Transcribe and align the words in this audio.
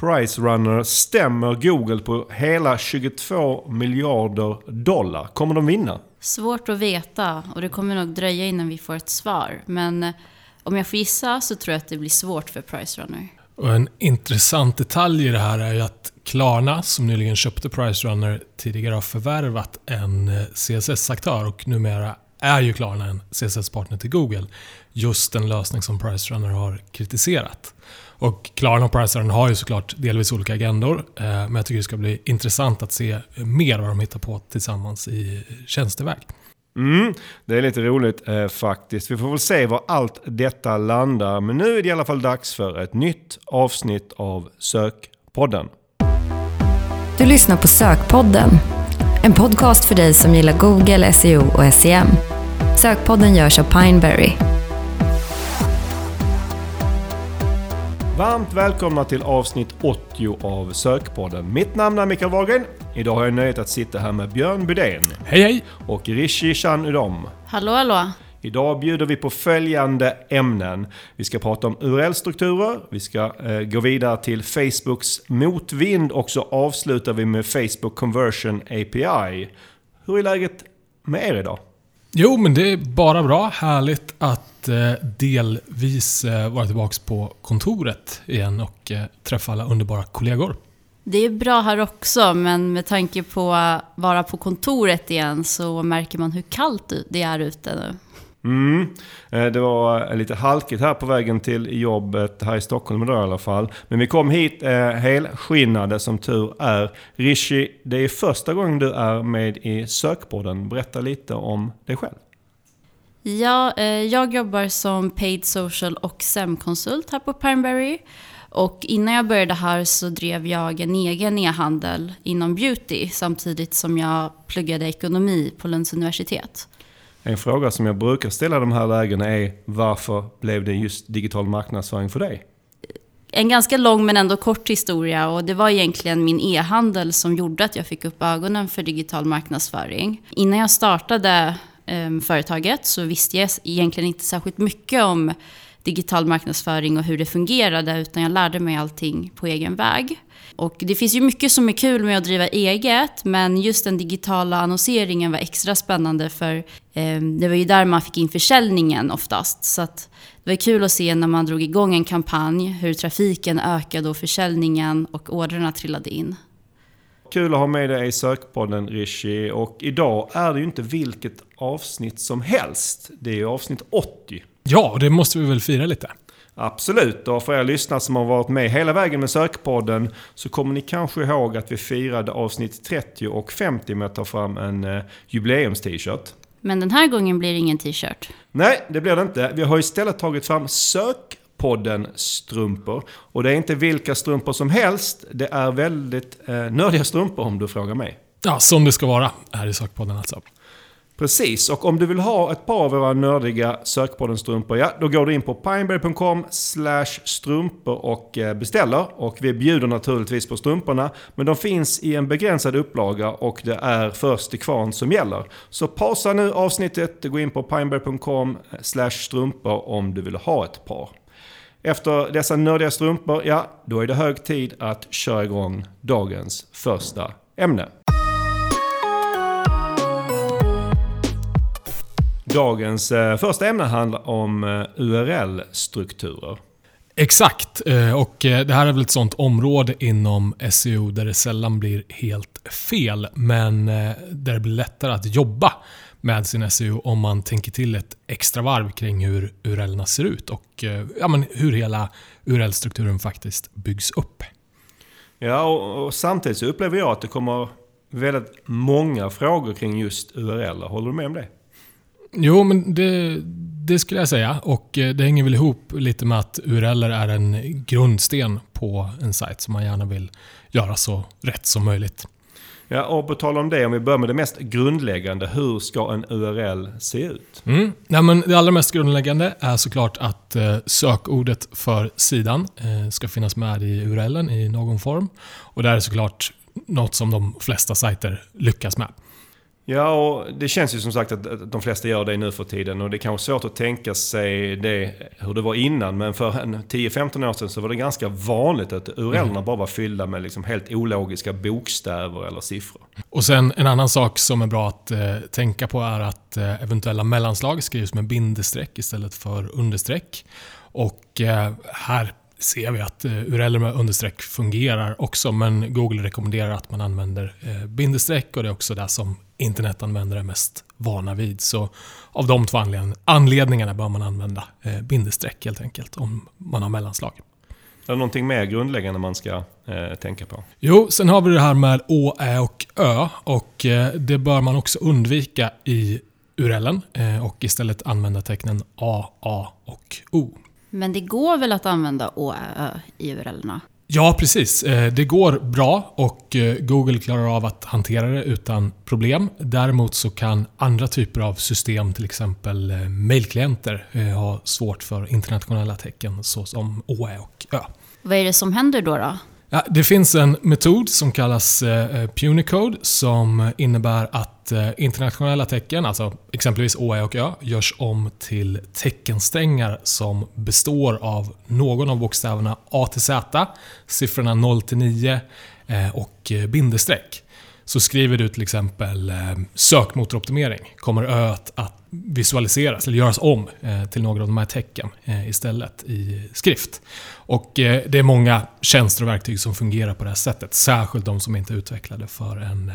Pricerunner 0.00 0.82
stämmer 0.82 1.54
Google 1.54 1.98
på 1.98 2.26
hela 2.30 2.78
22 2.78 3.70
miljarder 3.70 4.72
dollar. 4.72 5.26
Kommer 5.26 5.54
de 5.54 5.66
vinna? 5.66 6.00
Svårt 6.20 6.68
att 6.68 6.78
veta 6.78 7.42
och 7.54 7.60
det 7.60 7.68
kommer 7.68 7.94
nog 7.94 8.08
dröja 8.08 8.46
innan 8.46 8.68
vi 8.68 8.78
får 8.78 8.96
ett 8.96 9.08
svar. 9.08 9.62
Men 9.66 10.02
eh, 10.02 10.10
om 10.62 10.76
jag 10.76 10.86
får 10.86 10.98
gissa 10.98 11.40
så 11.40 11.56
tror 11.56 11.72
jag 11.72 11.78
att 11.78 11.88
det 11.88 11.98
blir 11.98 12.10
svårt 12.10 12.50
för 12.50 12.60
Pricerunner. 12.60 13.28
Och 13.54 13.74
en 13.74 13.88
intressant 13.98 14.76
detalj 14.76 15.26
i 15.26 15.28
det 15.28 15.38
här 15.38 15.58
är 15.58 15.74
ju 15.74 15.80
att 15.80 16.12
Klarna, 16.24 16.82
som 16.82 17.06
nyligen 17.06 17.36
köpte 17.36 17.68
Pricerunner, 17.68 18.42
tidigare 18.56 18.94
har 18.94 19.02
förvärvat 19.02 19.78
en 19.86 20.28
eh, 20.28 20.42
CSS-aktör 20.54 21.48
och 21.48 21.68
numera 21.68 22.16
är 22.40 22.60
ju 22.60 22.72
Klarna 22.72 23.04
en 23.04 23.22
CSS-partner 23.30 23.98
till 23.98 24.10
Google. 24.10 24.46
Just 24.92 25.32
den 25.32 25.48
lösning 25.48 25.82
som 25.82 25.98
Pricerunner 25.98 26.48
har 26.48 26.82
kritiserat. 26.92 27.74
Och 28.20 28.50
Klarna 28.54 28.84
och 28.84 28.92
Pricerunner 28.92 29.34
har 29.34 29.48
ju 29.48 29.54
såklart 29.54 29.94
delvis 29.96 30.32
olika 30.32 30.54
agendor, 30.54 31.04
eh, 31.16 31.24
men 31.24 31.54
jag 31.54 31.66
tycker 31.66 31.76
det 31.76 31.82
ska 31.82 31.96
bli 31.96 32.22
intressant 32.24 32.82
att 32.82 32.92
se 32.92 33.18
mer 33.36 33.78
vad 33.78 33.88
de 33.88 34.00
hittar 34.00 34.20
på 34.20 34.38
tillsammans 34.38 35.08
i 35.08 35.44
tjänsteväg. 35.66 36.18
Mm, 36.76 37.14
det 37.44 37.58
är 37.58 37.62
lite 37.62 37.80
roligt 37.80 38.28
eh, 38.28 38.48
faktiskt. 38.48 39.10
Vi 39.10 39.16
får 39.16 39.30
väl 39.30 39.38
se 39.38 39.66
var 39.66 39.80
allt 39.88 40.20
detta 40.24 40.78
landar. 40.78 41.40
Men 41.40 41.56
nu 41.56 41.78
är 41.78 41.82
det 41.82 41.88
i 41.88 41.92
alla 41.92 42.04
fall 42.04 42.22
dags 42.22 42.54
för 42.54 42.78
ett 42.78 42.94
nytt 42.94 43.38
avsnitt 43.46 44.12
av 44.16 44.48
Sökpodden. 44.58 45.68
Du 47.18 47.26
lyssnar 47.26 47.56
på 47.56 47.68
Sökpodden. 47.68 48.50
En 49.22 49.32
podcast 49.32 49.84
för 49.84 49.94
dig 49.94 50.14
som 50.14 50.34
gillar 50.34 50.58
Google, 50.58 51.12
SEO 51.12 51.42
och 51.42 51.74
SEM. 51.74 52.08
Sökpodden 52.76 53.34
görs 53.34 53.58
av 53.58 53.64
Pineberry. 53.64 54.49
Varmt 58.20 58.52
välkomna 58.52 59.04
till 59.04 59.22
avsnitt 59.22 59.74
80 59.80 60.38
av 60.42 60.72
Sökpodden. 60.72 61.52
Mitt 61.52 61.74
namn 61.74 61.98
är 61.98 62.06
Mikael 62.06 62.30
Wahlgren. 62.30 62.64
Idag 62.94 63.14
har 63.14 63.24
jag 63.24 63.34
nöjet 63.34 63.58
att 63.58 63.68
sitta 63.68 63.98
här 63.98 64.12
med 64.12 64.32
Björn 64.32 64.66
Bydén 64.66 65.02
Hej 65.24 65.42
hej! 65.42 65.64
och 65.88 66.08
Rishi 66.08 66.54
Chan 66.54 66.86
Udom. 66.86 67.28
Hallå, 67.46 67.72
hallå! 67.72 68.10
Idag 68.40 68.80
bjuder 68.80 69.06
vi 69.06 69.16
på 69.16 69.30
följande 69.30 70.16
ämnen. 70.28 70.86
Vi 71.16 71.24
ska 71.24 71.38
prata 71.38 71.66
om 71.66 71.76
URL-strukturer, 71.80 72.80
vi 72.90 73.00
ska 73.00 73.32
eh, 73.44 73.60
gå 73.60 73.80
vidare 73.80 74.16
till 74.16 74.42
Facebooks 74.42 75.28
motvind 75.28 76.12
och 76.12 76.30
så 76.30 76.42
avslutar 76.42 77.12
vi 77.12 77.24
med 77.24 77.46
Facebook 77.46 77.94
Conversion 77.94 78.60
API. 78.60 79.50
Hur 80.06 80.18
är 80.18 80.22
läget 80.22 80.64
med 81.04 81.28
er 81.28 81.34
idag? 81.34 81.58
Jo, 82.12 82.36
men 82.36 82.54
det 82.54 82.72
är 82.72 82.76
bara 82.76 83.22
bra. 83.22 83.50
Härligt 83.54 84.14
att 84.18 84.68
eh, 84.68 84.92
delvis 85.18 86.24
eh, 86.24 86.48
vara 86.48 86.66
tillbaka 86.66 86.96
på 87.04 87.32
kontoret 87.42 88.22
igen 88.26 88.60
och 88.60 88.90
eh, 88.90 89.04
träffa 89.22 89.52
alla 89.52 89.64
underbara 89.64 90.02
kollegor. 90.02 90.56
Det 91.04 91.18
är 91.18 91.30
bra 91.30 91.60
här 91.60 91.80
också, 91.80 92.34
men 92.34 92.72
med 92.72 92.86
tanke 92.86 93.22
på 93.22 93.52
att 93.52 93.84
vara 93.94 94.22
på 94.22 94.36
kontoret 94.36 95.10
igen 95.10 95.44
så 95.44 95.82
märker 95.82 96.18
man 96.18 96.32
hur 96.32 96.42
kallt 96.42 96.92
det 97.08 97.22
är 97.22 97.38
ute 97.38 97.74
nu. 97.74 97.94
Mm. 98.44 98.88
Eh, 99.30 99.46
det 99.46 99.60
var 99.60 100.10
eh, 100.10 100.16
lite 100.16 100.34
halkigt 100.34 100.80
här 100.80 100.94
på 100.94 101.06
vägen 101.06 101.40
till 101.40 101.80
jobbet 101.80 102.42
här 102.42 102.56
i 102.56 102.60
Stockholm 102.60 103.02
idag 103.02 103.20
i 103.20 103.22
alla 103.22 103.38
fall. 103.38 103.72
Men 103.88 103.98
vi 103.98 104.06
kom 104.06 104.30
hit 104.30 104.62
eh, 104.62 104.90
helskinnade 104.90 105.98
som 105.98 106.18
tur 106.18 106.54
är. 106.58 106.90
Rishi, 107.14 107.80
det 107.82 107.96
är 107.96 108.08
första 108.08 108.54
gången 108.54 108.78
du 108.78 108.92
är 108.92 109.22
med 109.22 109.56
i 109.56 109.86
Sökpodden. 109.86 110.68
Berätta 110.68 111.00
lite 111.00 111.34
om 111.34 111.72
dig 111.84 111.96
själv. 111.96 112.14
Ja, 113.22 113.72
eh, 113.76 113.84
jag 113.84 114.34
jobbar 114.34 114.68
som 114.68 115.10
paid 115.10 115.44
social 115.44 115.94
och 115.94 116.22
SEM-konsult 116.22 117.10
här 117.12 117.18
på 117.18 117.32
Pineberry. 117.32 117.98
Och 118.50 118.78
innan 118.82 119.14
jag 119.14 119.26
började 119.26 119.54
här 119.54 119.84
så 119.84 120.08
drev 120.08 120.46
jag 120.46 120.80
en 120.80 120.94
egen 120.94 121.38
e-handel 121.38 122.12
inom 122.22 122.54
beauty 122.54 123.08
samtidigt 123.08 123.74
som 123.74 123.98
jag 123.98 124.30
pluggade 124.46 124.88
ekonomi 124.88 125.52
på 125.58 125.68
Lunds 125.68 125.92
universitet. 125.92 126.68
En 127.22 127.36
fråga 127.36 127.70
som 127.70 127.86
jag 127.86 127.98
brukar 127.98 128.30
ställa 128.30 128.56
i 128.56 128.60
de 128.60 128.72
här 128.72 128.86
lägena 128.86 129.28
är 129.28 129.52
varför 129.64 130.24
blev 130.40 130.64
det 130.64 130.72
just 130.72 131.04
digital 131.08 131.46
marknadsföring 131.46 132.08
för 132.08 132.20
dig? 132.20 132.44
En 133.32 133.48
ganska 133.48 133.76
lång 133.76 134.06
men 134.06 134.16
ändå 134.16 134.36
kort 134.36 134.70
historia 134.70 135.28
och 135.28 135.44
det 135.44 135.54
var 135.54 135.68
egentligen 135.68 136.24
min 136.24 136.40
e-handel 136.40 137.12
som 137.12 137.36
gjorde 137.36 137.64
att 137.64 137.76
jag 137.76 137.86
fick 137.86 138.04
upp 138.04 138.22
ögonen 138.22 138.68
för 138.68 138.82
digital 138.82 139.24
marknadsföring. 139.24 140.22
Innan 140.30 140.58
jag 140.58 140.70
startade 140.70 141.54
eh, 141.86 142.20
företaget 142.22 142.86
så 142.86 143.02
visste 143.02 143.36
jag 143.36 143.50
egentligen 143.64 144.08
inte 144.08 144.24
särskilt 144.24 144.58
mycket 144.58 145.04
om 145.04 145.32
digital 145.82 146.26
marknadsföring 146.26 146.98
och 146.98 147.04
hur 147.04 147.18
det 147.18 147.26
fungerade 147.26 148.00
utan 148.00 148.22
jag 148.22 148.32
lärde 148.32 148.60
mig 148.60 148.76
allting 148.76 149.30
på 149.34 149.46
egen 149.46 149.76
väg. 149.76 150.18
Och 150.60 150.74
det 150.78 150.94
finns 150.94 151.14
ju 151.14 151.20
mycket 151.20 151.52
som 151.52 151.68
är 151.68 151.72
kul 151.72 152.04
med 152.04 152.18
att 152.18 152.24
driva 152.24 152.48
eget 152.48 153.24
men 153.24 153.56
just 153.56 153.84
den 153.84 153.98
digitala 153.98 154.60
annonseringen 154.60 155.32
var 155.32 155.38
extra 155.38 155.74
spännande 155.74 156.28
för 156.28 156.54
eh, 156.92 157.20
det 157.40 157.48
var 157.48 157.54
ju 157.54 157.64
där 157.64 157.84
man 157.84 158.00
fick 158.00 158.18
in 158.18 158.28
försäljningen 158.28 159.10
oftast. 159.10 159.64
Så 159.64 159.82
att 159.82 160.10
det 160.44 160.50
var 160.50 160.56
kul 160.56 160.84
att 160.84 160.92
se 160.92 161.14
när 161.14 161.26
man 161.26 161.46
drog 161.46 161.62
igång 161.62 161.94
en 161.94 162.04
kampanj 162.04 162.72
hur 162.72 162.94
trafiken 162.94 163.60
ökade 163.60 164.08
och 164.08 164.16
försäljningen 164.16 165.06
och 165.10 165.34
orderna 165.34 165.72
trillade 165.72 166.10
in. 166.10 166.36
Kul 167.32 167.54
att 167.54 167.60
ha 167.60 167.66
med 167.66 167.90
dig 167.90 168.08
i 168.08 168.12
Sökpodden 168.12 168.88
Rishi. 168.88 169.50
Och 169.50 169.76
idag 169.80 170.30
är 170.32 170.52
det 170.52 170.58
ju 170.58 170.64
inte 170.64 170.82
vilket 170.82 171.42
avsnitt 171.56 172.20
som 172.20 172.40
helst. 172.40 173.10
Det 173.20 173.30
är 173.30 173.34
ju 173.34 173.46
avsnitt 173.46 173.82
80. 173.90 174.42
Ja, 174.62 174.96
det 175.00 175.10
måste 175.10 175.38
vi 175.38 175.46
väl 175.46 175.60
fira 175.60 175.86
lite. 175.86 176.10
Absolut, 176.54 177.28
och 177.28 177.42
för 177.42 177.60
er 177.60 177.64
lyssnare 177.64 178.00
som 178.00 178.16
har 178.16 178.24
varit 178.24 178.48
med 178.48 178.70
hela 178.70 178.92
vägen 178.92 179.20
med 179.20 179.30
Sökpodden 179.30 180.14
så 180.34 180.48
kommer 180.48 180.74
ni 180.74 180.80
kanske 180.80 181.22
ihåg 181.22 181.56
att 181.56 181.72
vi 181.72 181.76
firade 181.76 182.32
avsnitt 182.32 182.84
30 182.84 183.26
och 183.26 183.52
50 183.52 183.94
med 183.94 184.06
att 184.06 184.14
ta 184.14 184.24
fram 184.24 184.56
en 184.56 184.84
eh, 184.84 185.02
jubileums-t-shirt. 185.28 186.34
Men 186.60 186.80
den 186.80 186.90
här 186.90 187.06
gången 187.06 187.38
blir 187.38 187.52
det 187.52 187.58
ingen 187.58 187.78
t-shirt. 187.78 188.30
Nej, 188.52 188.80
det 188.88 189.00
blir 189.00 189.16
det 189.16 189.22
inte. 189.22 189.52
Vi 189.54 189.62
har 189.62 189.78
istället 189.78 190.18
tagit 190.18 190.46
fram 190.46 190.68
Sökpodden-strumpor. 190.68 193.02
Och 193.10 193.42
det 193.42 193.50
är 193.50 193.54
inte 193.54 193.74
vilka 193.74 194.14
strumpor 194.14 194.52
som 194.52 194.70
helst. 194.70 195.24
Det 195.32 195.48
är 195.52 195.72
väldigt 195.72 196.38
eh, 196.46 196.54
nördiga 196.54 197.04
strumpor 197.04 197.44
om 197.44 197.58
du 197.58 197.68
frågar 197.68 197.94
mig. 197.94 198.18
Ja, 198.44 198.60
som 198.60 198.84
det 198.84 198.92
ska 198.92 199.06
vara 199.06 199.30
här 199.52 199.66
i 199.66 199.74
Sökpodden 199.74 200.16
alltså. 200.16 200.40
Precis, 201.20 201.68
och 201.70 201.84
om 201.84 201.98
du 201.98 202.06
vill 202.06 202.18
ha 202.18 202.52
ett 202.52 202.66
par 202.66 202.84
av 202.84 202.90
våra 202.90 203.12
nördiga 203.12 203.78
Sökpodden-strumpor, 203.84 204.78
ja, 204.78 204.92
då 205.00 205.08
går 205.08 205.26
du 205.26 205.34
in 205.34 205.42
på 205.42 205.54
pineberry.com 205.54 206.46
strumpor 207.24 207.94
och 207.94 208.38
eh, 208.38 208.54
beställer. 208.54 209.06
Och 209.16 209.36
vi 209.40 209.52
bjuder 209.52 209.86
naturligtvis 209.86 210.48
på 210.48 210.56
strumporna, 210.56 211.10
men 211.34 211.46
de 211.46 211.56
finns 211.56 212.02
i 212.02 212.16
en 212.16 212.28
begränsad 212.28 212.76
upplaga 212.76 213.30
och 213.30 213.60
det 213.64 213.78
är 213.82 214.10
först 214.10 214.50
till 214.50 214.60
kvarn 214.60 214.92
som 214.92 215.12
gäller. 215.12 215.44
Så 215.70 215.86
pausa 215.86 216.32
nu 216.32 216.52
avsnittet, 216.52 217.24
gå 217.24 217.40
in 217.40 217.50
på 217.50 217.62
pineberry.com 217.62 218.58
strumpor 218.82 219.88
om 219.88 220.14
du 220.14 220.22
vill 220.22 220.36
ha 220.36 220.64
ett 220.64 220.84
par. 220.84 221.08
Efter 221.82 222.32
dessa 222.32 222.56
nördiga 222.56 222.90
strumpor, 222.90 223.42
ja, 223.44 223.70
då 223.84 224.00
är 224.00 224.06
det 224.06 224.14
hög 224.14 224.44
tid 224.44 224.74
att 224.78 225.14
köra 225.14 225.44
igång 225.44 225.84
dagens 226.00 226.66
första 226.72 227.32
ämne. 227.56 227.88
Dagens 232.54 233.12
eh, 233.12 233.36
första 233.36 233.66
ämne 233.66 233.84
handlar 233.84 234.28
om 234.28 234.64
eh, 234.64 234.86
URL-strukturer. 234.96 236.58
Exakt, 237.16 237.82
eh, 237.86 238.20
och 238.20 238.36
det 238.40 238.72
här 238.72 238.86
är 238.86 238.92
väl 238.92 239.02
ett 239.02 239.10
sånt 239.10 239.34
område 239.34 239.94
inom 240.04 240.54
SEO 240.70 241.10
där 241.10 241.24
det 241.24 241.34
sällan 241.34 241.80
blir 241.80 242.04
helt 242.08 242.68
fel, 242.88 243.28
men 243.34 243.86
där 244.30 244.54
det 244.54 244.60
blir 244.60 244.72
lättare 244.72 245.12
att 245.12 245.34
jobba 245.34 245.72
med 246.20 246.46
sin 246.46 246.70
SEO 246.70 247.00
om 247.04 247.18
man 247.18 247.42
tänker 247.42 247.72
till 247.72 247.94
ett 247.94 248.16
extra 248.26 248.62
varv 248.62 248.90
kring 248.90 249.26
hur 249.26 249.52
URLerna 249.64 250.06
ser 250.06 250.24
ut 250.24 250.50
och 250.50 250.84
ja, 251.20 251.28
men 251.28 251.44
hur 251.50 251.72
hela 251.72 252.08
URL-strukturen 252.44 253.18
faktiskt 253.18 253.74
byggs 253.74 254.10
upp. 254.10 254.42
Ja, 255.38 255.62
och, 255.62 256.06
och 256.06 256.14
samtidigt 256.14 256.58
så 256.58 256.66
upplever 256.66 256.98
jag 256.98 257.08
att 257.08 257.20
det 257.20 257.28
kommer 257.28 257.68
väldigt 258.10 258.52
många 258.64 259.30
frågor 259.30 259.72
kring 259.72 259.98
just 259.98 260.36
URL. 260.36 260.82
Håller 260.82 261.06
du 261.06 261.12
med 261.12 261.26
om 261.26 261.34
det? 261.34 261.48
Jo, 262.32 262.64
men 262.64 262.94
det, 262.94 263.40
det 263.86 263.98
skulle 263.98 264.20
jag 264.20 264.28
säga. 264.28 264.60
Och 264.62 264.98
eh, 264.98 265.14
det 265.14 265.24
hänger 265.24 265.44
väl 265.44 265.54
ihop 265.54 265.92
lite 265.92 266.24
med 266.24 266.38
att 266.38 266.60
URL 266.64 267.02
är 267.02 267.28
en 267.28 267.84
grundsten 267.84 268.60
på 268.72 269.10
en 269.22 269.32
sajt 269.32 269.60
som 269.60 269.72
man 269.72 269.84
gärna 269.84 270.04
vill 270.04 270.30
göra 270.70 270.96
så 270.96 271.24
rätt 271.42 271.66
som 271.66 271.84
möjligt. 271.84 272.26
Ja, 272.92 273.04
och 273.04 273.26
på 273.26 273.34
tal 273.34 273.58
om 273.58 273.70
det, 273.70 273.86
om 273.86 273.92
vi 273.92 274.00
börjar 274.00 274.18
med 274.18 274.28
det 274.28 274.34
mest 274.34 274.58
grundläggande. 274.58 275.46
Hur 275.46 275.78
ska 275.78 276.12
en 276.12 276.24
URL 276.28 276.88
se 276.98 277.22
ut? 277.22 277.62
Mm. 277.64 277.92
Ja, 278.08 278.22
men 278.22 278.40
det 278.40 278.58
allra 278.58 278.70
mest 278.70 278.92
grundläggande 278.92 279.54
är 279.60 279.76
såklart 279.76 280.16
att 280.20 280.56
eh, 280.56 280.76
sökordet 280.86 281.68
för 281.72 282.10
sidan 282.16 282.68
eh, 282.76 283.10
ska 283.10 283.28
finnas 283.28 283.56
med 283.56 283.82
i 283.82 284.04
URLen 284.04 284.50
i 284.50 284.68
någon 284.68 284.98
form. 284.98 285.28
Och 285.48 285.82
det 285.82 285.88
här 285.88 285.96
är 285.96 286.00
såklart 286.00 286.52
något 286.86 287.14
som 287.14 287.30
de 287.30 287.54
flesta 287.60 287.94
sajter 287.94 288.42
lyckas 288.52 288.98
med. 288.98 289.08
Ja, 289.84 290.10
och 290.10 290.54
det 290.54 290.68
känns 290.68 290.94
ju 290.94 291.00
som 291.00 291.12
sagt 291.12 291.32
att 291.32 291.72
de 291.72 291.82
flesta 291.82 292.08
gör 292.08 292.24
det 292.24 292.36
nu 292.36 292.52
för 292.52 292.64
tiden. 292.64 293.00
Och 293.00 293.10
det 293.10 293.16
är 293.16 293.18
kanske 293.18 293.44
svårt 293.44 293.64
att 293.64 293.76
tänka 293.76 294.14
sig 294.14 294.76
det, 294.76 295.14
hur 295.38 295.54
det 295.54 295.62
var 295.62 295.74
innan. 295.74 296.18
Men 296.18 296.34
för 296.34 296.50
10-15 296.50 297.48
år 297.48 297.52
sedan 297.52 297.68
så 297.68 297.80
var 297.80 297.88
det 297.88 297.96
ganska 297.96 298.28
vanligt 298.28 298.92
att 298.92 299.08
URLerna 299.08 299.50
mm. 299.50 299.64
bara 299.64 299.76
var 299.76 299.86
fyllda 299.86 300.26
med 300.26 300.42
liksom 300.42 300.64
helt 300.64 300.92
ologiska 300.92 301.52
bokstäver 301.52 302.46
eller 302.46 302.60
siffror. 302.60 303.02
Och 303.30 303.44
sen 303.44 303.72
en 303.76 303.86
annan 303.86 304.08
sak 304.08 304.38
som 304.38 304.62
är 304.62 304.66
bra 304.66 304.88
att 304.88 305.10
eh, 305.10 305.36
tänka 305.50 305.88
på 305.88 306.00
är 306.00 306.20
att 306.20 306.56
eh, 306.56 306.82
eventuella 306.82 307.24
mellanslag 307.24 307.82
skrivs 307.82 308.14
med 308.14 308.24
bindestreck 308.24 308.98
istället 308.98 309.34
för 309.34 309.78
understreck. 309.78 310.44
Och 310.92 311.40
eh, 311.40 311.72
här 311.92 312.32
ser 312.60 312.90
vi 312.90 313.00
att 313.00 313.24
eh, 313.24 313.32
URL 313.32 313.78
med 313.78 313.94
understreck 313.94 314.42
fungerar 314.42 315.20
också, 315.20 315.52
men 315.52 315.94
Google 315.94 316.22
rekommenderar 316.22 316.70
att 316.70 316.90
man 316.90 317.00
använder 317.00 317.54
eh, 317.60 317.86
bindestreck 317.86 318.56
och 318.56 318.62
det 318.62 318.68
är 318.68 318.72
också 318.72 318.94
det 318.94 319.08
som 319.08 319.36
internetanvändare 319.58 320.40
är 320.40 320.44
mest 320.44 320.84
vana 320.96 321.34
vid. 321.34 321.60
Så 321.60 321.88
av 322.32 322.46
de 322.46 322.66
två 322.66 322.78
anledningarna 323.24 323.94
bör 323.94 324.08
man 324.08 324.22
använda 324.22 324.64
eh, 324.82 325.00
bindestreck 325.00 325.64
helt 325.64 325.80
enkelt 325.80 326.16
om 326.16 326.48
man 326.56 326.82
har 326.82 326.88
mellanslag. 326.88 327.32
Är 328.06 328.12
det 328.12 328.18
någonting 328.18 328.46
mer 328.46 328.64
grundläggande 328.64 329.20
man 329.20 329.34
ska 329.34 329.64
eh, 329.86 330.14
tänka 330.20 330.46
på? 330.46 330.64
Jo, 330.78 331.10
sen 331.10 331.28
har 331.28 331.40
vi 331.40 331.50
det 331.50 331.60
här 331.60 331.74
med 331.74 332.00
Å, 332.08 332.36
Ä 332.40 332.58
och 332.58 332.86
Ö. 332.96 333.28
Och 333.44 333.86
eh, 333.86 334.14
det 334.14 334.38
bör 334.38 334.60
man 334.60 334.76
också 334.76 334.98
undvika 334.98 335.70
i 335.84 336.20
URLen 336.56 337.00
eh, 337.12 337.46
och 337.46 337.64
istället 337.64 338.06
använda 338.06 338.40
tecknen 338.40 338.82
A, 338.96 339.24
A 339.40 339.72
och 339.84 340.16
O. 340.30 340.58
Men 340.90 341.12
det 341.12 341.20
går 341.20 341.58
väl 341.58 341.72
att 341.72 341.86
använda 341.86 342.30
Å, 342.34 342.52
Ä, 342.52 342.56
Ö 342.76 342.98
i 343.18 343.32
URLerna? 343.32 343.80
Ja, 344.12 344.36
precis. 344.38 344.82
Eh, 344.82 345.12
det 345.12 345.24
går 345.24 345.58
bra 345.58 346.14
och 346.16 346.56
eh, 346.56 346.76
Google 346.80 347.18
klarar 347.18 347.56
av 347.56 347.64
att 347.64 347.84
hantera 347.84 348.26
det 348.26 348.44
utan 348.44 348.92
problem. 349.04 349.48
Däremot 349.58 350.14
så 350.14 350.30
kan 350.30 350.66
andra 350.76 351.06
typer 351.06 351.40
av 351.40 351.54
system, 351.54 352.12
till 352.12 352.24
exempel 352.24 352.90
eh, 352.90 353.08
mailklienter, 353.08 354.06
ha 354.34 354.60
svårt 354.64 355.02
för 355.02 355.32
internationella 355.32 355.96
tecken 355.96 356.44
såsom 356.44 357.02
Ä 357.08 357.38
och 357.38 357.66
Ö. 357.70 357.78
Vad 358.22 358.38
är 358.38 358.44
det 358.44 358.52
som 358.52 358.72
händer 358.72 359.02
då? 359.02 359.16
då? 359.16 359.38
Ja, 359.72 359.84
det 359.90 360.04
finns 360.04 360.34
en 360.34 360.56
metod 360.62 361.08
som 361.08 361.32
kallas 361.32 361.82
eh, 361.82 362.16
eh, 362.16 362.30
Punicode 362.30 362.96
som 363.02 363.72
innebär 363.76 364.28
att 364.32 364.72
eh, 364.72 364.88
internationella 364.96 365.66
tecken, 365.66 366.06
alltså 366.06 366.32
exempelvis 366.52 366.96
OE 366.96 367.22
och 367.22 367.36
Ö, 367.36 367.50
görs 367.60 367.94
om 367.98 368.30
till 368.38 368.80
teckensträngar 368.92 370.00
som 370.02 370.46
består 370.54 371.18
av 371.22 371.54
någon 371.66 372.10
av 372.10 372.18
bokstäverna 372.18 372.76
A 372.90 373.06
till 373.12 373.20
Z, 373.20 373.66
siffrorna 374.06 374.54
0 374.54 374.82
till 374.82 374.98
9 374.98 375.40
eh, 375.86 376.16
och 376.16 376.52
eh, 376.52 376.66
bindestreck. 376.66 377.42
Så 377.90 378.00
skriver 378.00 378.36
du 378.36 378.48
till 378.48 378.62
exempel 378.62 379.30
eh, 379.30 379.36
sökmotoroptimering, 379.74 380.80
kommer 380.96 381.22
öet 381.22 381.72
att 381.74 381.94
visualiseras 382.10 383.06
eller 383.06 383.18
göras 383.18 383.38
om 383.38 383.68
eh, 383.80 384.04
till 384.04 384.22
några 384.22 384.42
av 384.42 384.48
de 384.48 384.56
här 384.56 384.64
tecken 384.64 385.08
eh, 385.24 385.48
istället 385.48 386.04
i 386.04 386.48
skrift. 386.52 387.00
Och 387.32 387.72
det 387.74 388.14
är 388.14 388.22
många 388.22 388.66
tjänster 388.80 389.22
och 389.22 389.28
verktyg 389.28 389.60
som 389.60 389.74
fungerar 389.74 390.14
på 390.14 390.24
det 390.24 390.30
här 390.30 390.34
sättet. 390.34 390.74
Särskilt 390.74 391.24
de 391.24 391.40
som 391.40 391.56
inte 391.56 391.74
är 391.74 391.76
utvecklade 391.76 392.26
för 392.26 392.56
en 392.56 392.92